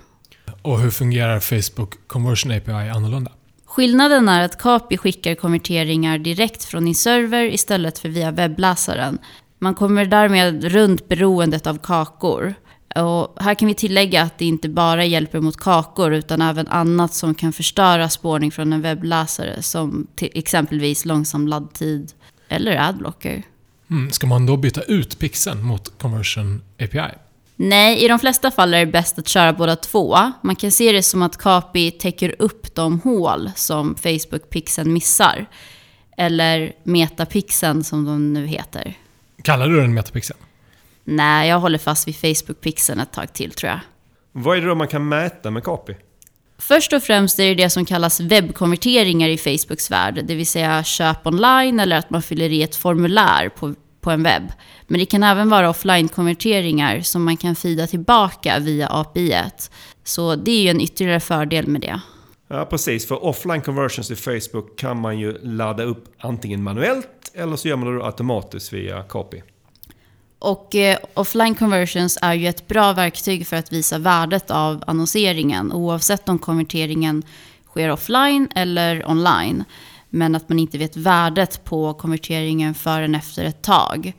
Och 0.62 0.80
hur 0.80 0.90
fungerar 0.90 1.40
Facebook 1.40 1.94
Conversion 2.06 2.52
API 2.52 2.70
annorlunda? 2.72 3.30
Skillnaden 3.64 4.28
är 4.28 4.42
att 4.42 4.58
Capi 4.58 4.96
skickar 4.96 5.34
konverteringar 5.34 6.18
direkt 6.18 6.64
från 6.64 6.84
din 6.84 6.94
server 6.94 7.44
istället 7.44 7.98
för 7.98 8.08
via 8.08 8.30
webbläsaren. 8.30 9.18
Man 9.58 9.74
kommer 9.74 10.04
därmed 10.04 10.64
runt 10.64 11.08
beroendet 11.08 11.66
av 11.66 11.78
kakor. 11.78 12.54
Och 12.94 13.42
här 13.42 13.54
kan 13.54 13.68
vi 13.68 13.74
tillägga 13.74 14.22
att 14.22 14.38
det 14.38 14.44
inte 14.44 14.68
bara 14.68 15.04
hjälper 15.04 15.40
mot 15.40 15.56
kakor 15.56 16.12
utan 16.12 16.42
även 16.42 16.68
annat 16.68 17.14
som 17.14 17.34
kan 17.34 17.52
förstöra 17.52 18.08
spårning 18.08 18.52
från 18.52 18.72
en 18.72 18.82
webbläsare 18.82 19.62
som 19.62 20.06
till 20.14 20.30
exempelvis 20.34 21.04
långsam 21.04 21.48
laddtid 21.48 22.12
eller 22.48 22.76
adblocker. 22.76 23.42
Mm, 23.90 24.10
ska 24.10 24.26
man 24.26 24.46
då 24.46 24.56
byta 24.56 24.82
ut 24.82 25.18
pixeln 25.18 25.62
mot 25.62 25.98
Conversion 25.98 26.62
API? 26.78 27.14
Nej, 27.56 28.04
i 28.04 28.08
de 28.08 28.18
flesta 28.18 28.50
fall 28.50 28.74
är 28.74 28.78
det 28.78 28.92
bäst 28.92 29.18
att 29.18 29.28
köra 29.28 29.52
båda 29.52 29.76
två. 29.76 30.16
Man 30.42 30.56
kan 30.56 30.70
se 30.70 30.92
det 30.92 31.02
som 31.02 31.22
att 31.22 31.38
Capi 31.38 31.90
täcker 31.90 32.34
upp 32.38 32.74
de 32.74 33.00
hål 33.00 33.50
som 33.56 33.94
Facebook-pixeln 33.94 34.88
missar. 34.88 35.46
Eller 36.16 36.72
Metapixeln 36.82 37.84
som 37.84 38.04
de 38.04 38.32
nu 38.32 38.46
heter. 38.46 38.94
Kallar 39.42 39.68
du 39.68 39.80
den 39.80 39.94
metapixeln? 39.94 40.38
Nej, 41.04 41.48
jag 41.48 41.60
håller 41.60 41.78
fast 41.78 42.08
vid 42.08 42.14
Facebook-pixeln 42.14 43.02
ett 43.02 43.12
tag 43.12 43.32
till 43.32 43.50
tror 43.50 43.70
jag. 43.70 43.80
Vad 44.32 44.56
är 44.56 44.60
det 44.60 44.68
då 44.68 44.74
man 44.74 44.88
kan 44.88 45.08
mäta 45.08 45.50
med 45.50 45.64
Capi? 45.64 45.96
Först 46.58 46.92
och 46.92 47.02
främst 47.02 47.38
är 47.38 47.44
det 47.44 47.54
det 47.54 47.70
som 47.70 47.84
kallas 47.84 48.20
webbkonverteringar 48.20 49.28
i 49.28 49.38
Facebooks 49.38 49.90
värld, 49.90 50.24
det 50.24 50.34
vill 50.34 50.46
säga 50.46 50.84
köp 50.84 51.26
online 51.26 51.80
eller 51.80 51.96
att 51.96 52.10
man 52.10 52.22
fyller 52.22 52.52
i 52.52 52.62
ett 52.62 52.76
formulär 52.76 53.48
på, 53.48 53.74
på 54.00 54.10
en 54.10 54.22
webb. 54.22 54.52
Men 54.86 54.98
det 55.00 55.06
kan 55.06 55.22
även 55.22 55.48
vara 55.48 55.70
offline-konverteringar 55.70 57.00
som 57.00 57.24
man 57.24 57.36
kan 57.36 57.56
fida 57.56 57.86
tillbaka 57.86 58.58
via 58.58 58.88
API. 58.88 59.32
-et. 59.32 59.70
Så 60.04 60.36
det 60.36 60.50
är 60.50 60.62
ju 60.62 60.68
en 60.68 60.80
ytterligare 60.80 61.20
fördel 61.20 61.66
med 61.66 61.80
det. 61.80 62.00
Ja, 62.48 62.64
precis. 62.64 63.08
För 63.08 63.24
offline 63.24 63.60
conversions 63.60 64.10
i 64.10 64.16
Facebook 64.16 64.78
kan 64.78 65.00
man 65.00 65.18
ju 65.18 65.38
ladda 65.42 65.82
upp 65.82 66.04
antingen 66.18 66.62
manuellt 66.62 67.32
eller 67.34 67.56
så 67.56 67.68
gör 67.68 67.76
man 67.76 67.98
det 67.98 68.04
automatiskt 68.04 68.72
via 68.72 69.02
Capi. 69.02 69.42
Och 70.44 70.74
eh, 70.74 70.98
offline 71.14 71.54
conversions 71.54 72.18
är 72.22 72.34
ju 72.34 72.48
ett 72.48 72.68
bra 72.68 72.92
verktyg 72.92 73.46
för 73.46 73.56
att 73.56 73.72
visa 73.72 73.98
värdet 73.98 74.50
av 74.50 74.84
annonseringen 74.86 75.72
oavsett 75.72 76.28
om 76.28 76.38
konverteringen 76.38 77.22
sker 77.66 77.90
offline 77.90 78.48
eller 78.54 79.10
online. 79.10 79.64
Men 80.10 80.34
att 80.34 80.48
man 80.48 80.58
inte 80.58 80.78
vet 80.78 80.96
värdet 80.96 81.64
på 81.64 81.94
konverteringen 81.94 82.74
förrän 82.74 83.14
efter 83.14 83.44
ett 83.44 83.62
tag. 83.62 84.12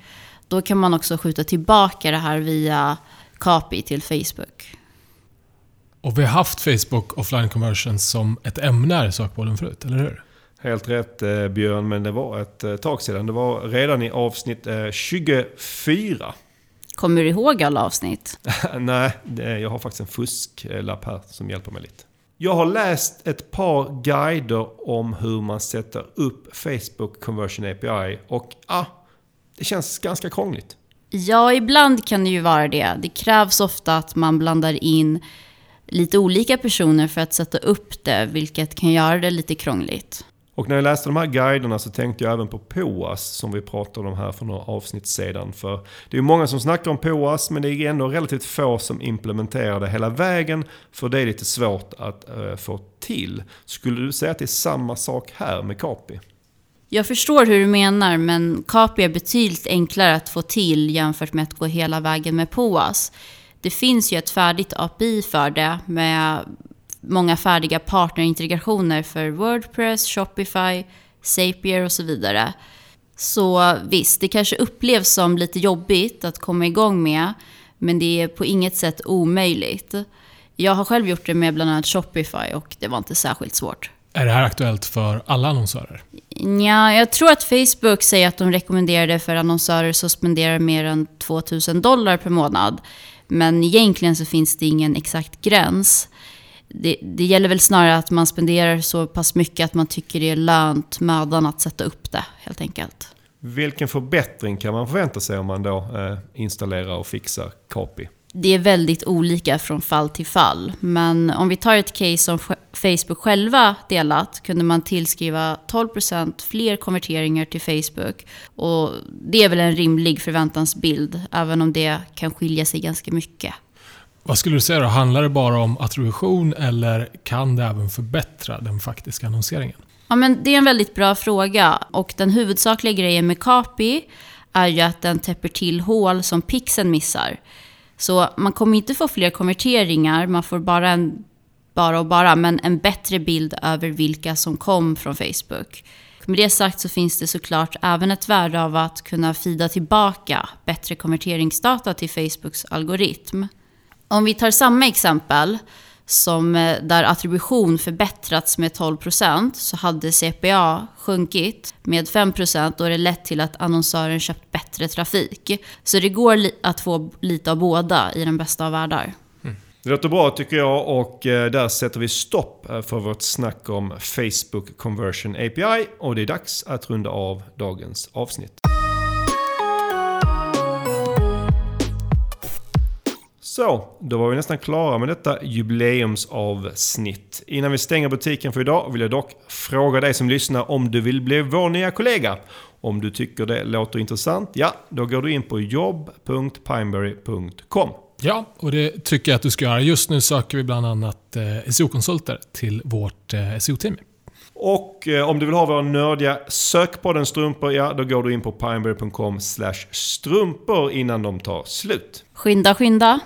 Då 0.48 0.62
kan 0.62 0.78
man 0.78 0.94
också 0.94 1.18
skjuta 1.18 1.44
tillbaka 1.44 2.12
det 2.12 2.18
här 2.18 2.38
via 2.38 2.98
Capi 3.40 3.82
till 3.82 4.02
Facebook. 4.02 4.78
Och 6.02 6.20
vi 6.20 6.22
har 6.22 6.32
haft 6.32 6.62
Facebook 6.62 7.18
offline 7.18 7.50
conversions 7.50 8.10
som 8.10 8.38
ett 8.44 8.58
ämne 8.58 8.96
här 8.96 9.08
i 9.08 9.12
sökbollen 9.12 9.58
förut, 9.58 9.86
eller 9.86 9.98
hur? 9.98 10.24
Helt 10.60 10.90
rätt 10.90 11.22
eh, 11.22 11.48
Björn, 11.48 11.88
men 11.88 12.04
det 12.04 12.12
var 12.12 12.40
ett 12.40 12.64
eh, 12.64 12.76
tag 12.76 13.02
sedan. 13.02 13.26
Det 13.26 13.32
var 13.32 13.62
redan 13.62 14.02
i 14.02 14.10
avsnitt 14.10 14.68
eh, 14.68 14.92
24. 14.92 16.34
Kommer 16.96 17.24
du 17.24 17.30
ihåg 17.30 17.64
alla 17.64 17.84
avsnitt? 17.84 18.40
Nej, 18.80 19.12
jag 19.62 19.70
har 19.70 19.80
faktiskt 19.80 20.02
en 20.02 20.08
fusklapp 20.08 21.06
här 21.06 21.22
som 21.28 21.50
hjälper 21.50 21.72
mig 21.72 21.82
lite. 21.82 22.04
Jag 22.38 22.54
har 22.54 22.66
läst 22.66 23.28
ett 23.28 23.52
par 23.52 24.02
guider 24.04 24.90
om 24.90 25.14
hur 25.14 25.42
man 25.42 25.60
sätter 25.60 26.06
upp 26.16 26.56
Facebook 26.56 27.20
Conversion 27.20 27.66
API 27.72 28.20
och 28.28 28.56
ah, 28.66 28.86
det 29.58 29.64
känns 29.64 30.00
ganska 30.00 30.30
krångligt. 30.30 30.78
Ja, 31.10 31.54
ibland 31.54 32.08
kan 32.08 32.24
det 32.24 32.30
ju 32.30 32.42
vara 32.42 32.68
det. 32.68 32.96
Det 33.02 33.10
krävs 33.10 33.60
ofta 33.60 33.98
att 33.98 34.16
man 34.16 34.40
blandar 34.40 34.84
in 34.84 35.20
lite 35.88 36.18
olika 36.18 36.58
personer 36.58 37.08
för 37.08 37.22
att 37.22 37.34
sätta 37.34 37.58
upp 37.58 38.04
det, 38.04 38.30
vilket 38.32 38.76
kan 38.76 38.92
göra 38.92 39.18
det 39.18 39.32
lite 39.32 39.56
krångligt. 39.56 40.26
Och 40.56 40.70
när 40.70 40.76
jag 40.76 40.84
läste 40.84 41.10
de 41.10 41.16
här 41.16 41.26
guiderna 41.26 41.80
så 41.80 41.90
tänkte 41.90 42.24
jag 42.24 42.34
även 42.34 42.48
på 42.48 42.60
POAS 42.60 43.24
som 43.26 43.52
vi 43.52 43.62
pratade 43.62 44.08
om 44.08 44.18
här 44.18 44.32
för 44.32 44.46
några 44.46 44.62
avsnitt 44.62 45.08
sedan. 45.08 45.54
För 45.54 45.88
det 46.10 46.18
är 46.18 46.22
många 46.22 46.48
som 46.48 46.60
snackar 46.60 46.92
om 46.92 46.98
POAS 46.98 47.50
men 47.50 47.62
det 47.62 47.70
är 47.70 47.90
ändå 47.90 48.08
relativt 48.08 48.44
få 48.44 48.80
som 48.80 49.02
implementerar 49.02 49.80
det 49.80 49.90
hela 49.90 50.10
vägen. 50.10 50.64
För 50.92 51.10
det 51.10 51.20
är 51.20 51.26
lite 51.26 51.46
svårt 51.46 51.94
att 51.98 52.26
uh, 52.38 52.56
få 52.56 52.80
till. 53.00 53.44
Skulle 53.66 54.02
du 54.02 54.12
säga 54.12 54.32
att 54.32 54.40
det 54.40 54.46
är 54.46 54.48
samma 54.48 54.96
sak 54.96 55.32
här 55.36 55.62
med 55.64 55.80
KAPI? 55.80 56.20
Jag 56.90 57.08
förstår 57.08 57.46
hur 57.46 57.60
du 57.60 57.66
menar, 57.66 58.18
men 58.18 58.64
KAPI 58.68 59.04
är 59.04 59.10
betydligt 59.10 59.68
enklare 59.68 60.16
att 60.16 60.30
få 60.30 60.42
till 60.42 60.96
jämfört 60.96 61.34
med 61.34 61.44
att 61.44 61.54
gå 61.54 61.66
hela 61.66 62.00
vägen 62.00 62.36
med 62.36 62.50
POAS. 62.50 63.12
Det 63.62 63.70
finns 63.70 64.14
ju 64.14 64.18
ett 64.18 64.30
färdigt 64.30 64.74
API 64.76 65.22
för 65.22 65.50
det 65.50 65.80
med 65.86 66.40
många 67.08 67.38
färdiga 67.38 67.80
partnerintegrationer 67.80 69.04
för 69.04 69.30
Wordpress, 69.30 70.08
Shopify, 70.08 70.84
Zapier 71.22 71.82
och 71.82 71.92
så 71.92 72.04
vidare. 72.04 72.54
Så 73.18 73.78
visst, 73.84 74.22
det 74.22 74.28
kanske 74.28 74.56
upplevs 74.56 75.10
som 75.10 75.38
lite 75.38 75.60
jobbigt 75.60 76.24
att 76.26 76.40
komma 76.40 76.66
igång 76.66 77.04
med, 77.04 77.34
men 77.78 78.00
det 78.00 78.22
är 78.22 78.28
på 78.28 78.46
inget 78.46 78.76
sätt 78.76 79.02
omöjligt. 79.06 79.94
Jag 80.56 80.76
har 80.76 80.86
själv 80.86 81.08
gjort 81.08 81.26
det 81.26 81.34
med 81.34 81.54
bland 81.54 81.72
annat 81.72 81.88
Shopify 81.88 82.54
och 82.54 82.76
det 82.80 82.88
var 82.88 82.98
inte 82.98 83.16
särskilt 83.16 83.56
svårt. 83.56 83.92
Är 84.14 84.26
det 84.26 84.32
här 84.32 84.44
aktuellt 84.44 84.86
för 84.86 85.24
alla 85.26 85.48
annonsörer? 85.48 86.04
Ja, 86.66 86.94
jag 86.94 87.12
tror 87.12 87.32
att 87.32 87.44
Facebook 87.44 88.04
säger 88.04 88.28
att 88.28 88.38
de 88.38 88.52
rekommenderar 88.52 89.08
det 89.08 89.20
för 89.20 89.36
annonsörer 89.36 89.94
som 89.94 90.10
spenderar 90.10 90.60
mer 90.60 90.86
än 90.86 91.08
2000 91.18 91.82
dollar 91.82 92.18
per 92.18 92.30
månad. 92.30 92.82
Men 93.28 93.64
egentligen 93.64 94.16
så 94.16 94.26
finns 94.26 94.58
det 94.58 94.66
ingen 94.66 94.96
exakt 94.96 95.42
gräns. 95.42 96.10
Det, 96.82 96.98
det, 97.02 97.24
gäller 97.24 97.50
väl 97.50 97.60
snarare 97.60 97.96
att 97.96 98.12
man 98.12 98.28
spenderar 98.28 98.80
så 98.80 99.08
pass 99.08 99.36
mycket 99.36 99.66
att 99.66 99.74
man 99.74 99.88
tycker 99.88 100.20
det 100.20 100.30
är 100.30 100.36
lönt 100.36 101.00
mödan 101.00 101.46
att 101.46 101.62
sätta 101.62 101.84
upp 101.84 102.12
det, 102.12 102.26
helt 102.38 102.62
enkelt. 102.62 103.08
Vilken 103.40 103.88
förbättring 103.88 104.58
kan 104.58 104.74
man 104.74 104.88
förvänta 104.88 105.20
sig 105.20 105.38
om 105.38 105.46
man 105.46 105.64
då 105.64 105.78
eh, 105.78 106.42
installerar 106.42 106.98
och 106.98 107.08
fixar 107.08 107.52
Copy? 107.70 108.08
det 108.38 108.54
är 108.54 108.60
väldigt 108.60 109.04
olika 109.04 109.60
från 109.60 109.82
fall 109.82 110.10
till 110.10 110.26
fall. 110.26 110.74
Men 110.80 111.30
om 111.30 111.50
vi 111.50 111.56
tar 111.56 111.76
ett 111.76 111.94
case 111.94 112.18
som 112.18 112.40
Facebook 112.74 113.18
själva 113.18 113.76
delat 113.90 114.44
kunde 114.44 114.64
man 114.64 114.82
tillskriva 114.82 115.58
12% 115.72 116.46
fler 116.48 116.76
konverteringar 116.76 117.46
till 117.46 117.62
Facebook. 117.62 118.26
Och 118.56 118.92
det 119.22 119.44
är 119.44 119.50
väl 119.50 119.60
en 119.60 119.76
rimlig 119.76 120.22
förväntansbild, 120.22 121.22
även 121.32 121.62
om 121.62 121.74
det 121.74 121.98
kan 122.16 122.34
skilja 122.34 122.66
sig 122.66 122.80
ganska 122.80 123.12
mycket. 123.12 123.54
Vad 124.28 124.38
skulle 124.38 124.56
du 124.56 124.60
säga 124.60 124.80
då? 124.80 124.86
Handlar 124.86 125.22
det 125.22 125.30
bara 125.30 125.60
om 125.60 125.78
attribution 125.78 126.54
eller 126.54 127.10
kan 127.24 127.56
det 127.56 127.64
även 127.64 127.90
förbättra 127.90 128.62
den 128.62 128.80
faktiska 128.80 129.28
annonseringen? 129.28 129.78
Ja, 130.08 130.16
men 130.16 130.44
det 130.44 130.54
är 130.54 130.58
en 130.58 130.66
väldigt 130.66 130.96
bra 130.96 131.16
fråga. 131.16 131.80
Och 131.92 132.14
den 132.18 132.30
huvudsakliga 132.30 132.94
grejen 132.94 133.28
med 133.28 133.40
Kapi 133.40 134.02
är 134.54 134.68
ju 134.68 134.82
att 134.82 135.02
den 135.02 135.20
täpper 135.20 135.48
till 135.48 135.80
hål 135.80 136.24
som 136.24 136.42
pixeln 136.42 136.92
missar. 136.92 137.40
Så 137.98 138.30
man 138.38 138.52
kommer 138.52 138.78
inte 138.78 138.96
få 138.96 139.08
fler 139.08 139.30
konverteringar, 139.30 140.28
man 140.28 140.44
får 140.44 140.60
bara 140.60 140.90
en, 140.90 141.24
bara 141.74 142.00
och 142.00 142.06
bara, 142.06 142.36
men 142.36 142.60
en 142.64 142.78
bättre 142.78 143.20
bild 143.20 143.54
över 143.62 143.90
vilka 143.90 144.36
som 144.36 144.58
kom 144.58 144.96
från 144.96 145.16
Facebook. 145.16 145.84
Med 146.26 146.38
det 146.38 146.50
sagt 146.50 146.80
så 146.80 146.90
finns 146.90 147.20
det 147.20 147.28
såklart 147.28 147.76
även 147.82 148.12
ett 148.12 148.30
värde 148.30 148.62
av 148.62 148.76
att 148.76 149.02
kunna 149.02 149.34
fida 149.34 149.70
tillbaka 149.70 150.50
bättre 150.66 150.96
konverteringsdata 150.96 151.94
till 151.94 152.10
Facebooks 152.10 152.66
algoritm. 152.66 153.46
Om 154.08 154.26
vi 154.26 154.34
tar 154.34 154.52
samma 154.52 154.88
exempel, 154.88 155.58
som 156.06 156.56
eh, 156.56 156.78
där 156.82 157.04
attribution 157.04 157.78
förbättrats 157.78 158.58
med 158.58 158.72
12% 158.72 159.52
så 159.54 159.78
hade 159.78 160.12
CPA 160.12 160.88
sjunkit 160.98 161.74
med 161.84 162.06
5% 162.06 162.82
och 162.82 162.90
det 162.90 162.98
lett 162.98 163.26
till 163.26 163.42
att 163.42 163.62
annonsören 163.62 164.20
köpt 164.20 164.52
bättre 164.52 164.88
trafik. 164.88 165.64
Så 165.84 166.00
det 166.00 166.10
går 166.10 166.38
att 166.64 166.82
få 166.82 167.12
lite 167.20 167.52
av 167.52 167.58
båda 167.58 168.14
i 168.14 168.26
den 168.26 168.38
bästa 168.38 168.66
av 168.66 168.72
världar. 168.72 169.14
Mm. 169.44 169.56
Det 169.84 169.90
låter 169.90 170.10
bra 170.10 170.30
tycker 170.30 170.58
jag 170.58 170.88
och 170.88 171.26
eh, 171.26 171.52
där 171.52 171.68
sätter 171.68 172.00
vi 172.00 172.08
stopp 172.08 172.70
eh, 172.70 172.82
för 172.82 173.00
vårt 173.00 173.22
snack 173.22 173.70
om 173.70 173.94
Facebook 174.00 174.78
Conversion 174.78 175.36
API 175.36 175.88
och 176.00 176.16
det 176.16 176.22
är 176.22 176.28
dags 176.28 176.64
att 176.64 176.90
runda 176.90 177.10
av 177.10 177.44
dagens 177.56 178.10
avsnitt. 178.14 178.75
Så, 183.56 183.88
då 184.00 184.18
var 184.18 184.30
vi 184.30 184.36
nästan 184.36 184.58
klara 184.58 184.98
med 184.98 185.08
detta 185.08 185.44
jubileumsavsnitt. 185.44 187.44
Innan 187.48 187.72
vi 187.72 187.78
stänger 187.78 188.10
butiken 188.10 188.54
för 188.54 188.62
idag 188.62 188.92
vill 188.92 189.02
jag 189.02 189.12
dock 189.12 189.32
fråga 189.48 190.02
dig 190.02 190.14
som 190.14 190.30
lyssnar 190.30 190.72
om 190.72 190.92
du 190.92 191.02
vill 191.02 191.22
bli 191.22 191.42
vår 191.42 191.70
nya 191.70 191.92
kollega. 191.92 192.38
Om 192.82 193.02
du 193.02 193.12
tycker 193.12 193.46
det 193.46 193.64
låter 193.64 194.00
intressant, 194.00 194.50
ja, 194.54 194.74
då 194.90 195.06
går 195.06 195.22
du 195.22 195.32
in 195.32 195.44
på 195.44 195.60
jobb.pineberry.com. 195.60 197.90
Ja, 198.22 198.46
och 198.58 198.72
det 198.72 199.04
tycker 199.04 199.32
jag 199.32 199.36
att 199.36 199.42
du 199.42 199.52
ska 199.52 199.66
göra. 199.66 199.82
Just 199.82 200.10
nu 200.10 200.22
söker 200.22 200.58
vi 200.58 200.64
bland 200.64 200.86
annat 200.86 201.36
eh, 201.36 201.44
SEO-konsulter 201.72 202.40
till 202.54 202.82
vårt 202.86 203.34
eh, 203.34 203.58
SEO-team. 203.60 203.98
Och 204.54 205.08
eh, 205.08 205.30
om 205.30 205.40
du 205.40 205.46
vill 205.46 205.56
ha 205.56 205.66
våra 205.66 205.82
nördiga 205.82 206.40
sökpodden 206.48 207.26
strumpor, 207.26 207.74
ja 207.74 207.94
då 207.94 208.04
går 208.04 208.24
du 208.24 208.34
in 208.34 208.42
på 208.42 208.52
pineberry.com 208.52 209.40
strumpor 209.92 210.92
innan 210.92 211.22
de 211.22 211.40
tar 211.40 211.64
slut. 211.66 212.26
Skynda, 212.34 212.76
skynda! 212.76 213.20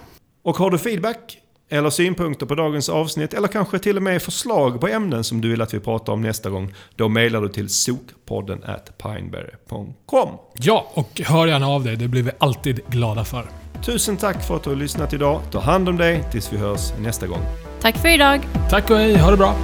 Och 0.49 0.57
har 0.57 0.71
du 0.71 0.77
feedback 0.77 1.37
eller 1.69 1.89
synpunkter 1.89 2.45
på 2.45 2.55
dagens 2.55 2.89
avsnitt 2.89 3.33
eller 3.33 3.47
kanske 3.47 3.79
till 3.79 3.97
och 3.97 4.03
med 4.03 4.21
förslag 4.21 4.81
på 4.81 4.87
ämnen 4.87 5.23
som 5.23 5.41
du 5.41 5.49
vill 5.49 5.61
att 5.61 5.73
vi 5.73 5.79
pratar 5.79 6.13
om 6.13 6.21
nästa 6.21 6.49
gång. 6.49 6.73
Då 6.95 7.09
mejlar 7.09 7.41
du 7.41 7.49
till 7.49 7.69
sokpodden 7.69 8.63
at 8.63 8.97
pineberry.com. 8.97 10.29
Ja, 10.53 10.91
och 10.93 11.21
hör 11.25 11.47
gärna 11.47 11.67
av 11.67 11.83
dig. 11.83 11.95
Det 11.95 12.07
blir 12.07 12.23
vi 12.23 12.31
alltid 12.37 12.79
glada 12.87 13.25
för. 13.25 13.49
Tusen 13.85 14.17
tack 14.17 14.47
för 14.47 14.55
att 14.55 14.63
du 14.63 14.69
har 14.69 14.77
lyssnat 14.77 15.13
idag. 15.13 15.41
Ta 15.51 15.59
hand 15.59 15.89
om 15.89 15.97
dig 15.97 16.23
tills 16.31 16.53
vi 16.53 16.57
hörs 16.57 16.93
nästa 16.99 17.27
gång. 17.27 17.41
Tack 17.81 17.97
för 17.97 18.09
idag. 18.09 18.47
Tack 18.69 18.89
och 18.89 18.97
hej. 18.97 19.17
Ha 19.17 19.31
det 19.31 19.37
bra. 19.37 19.55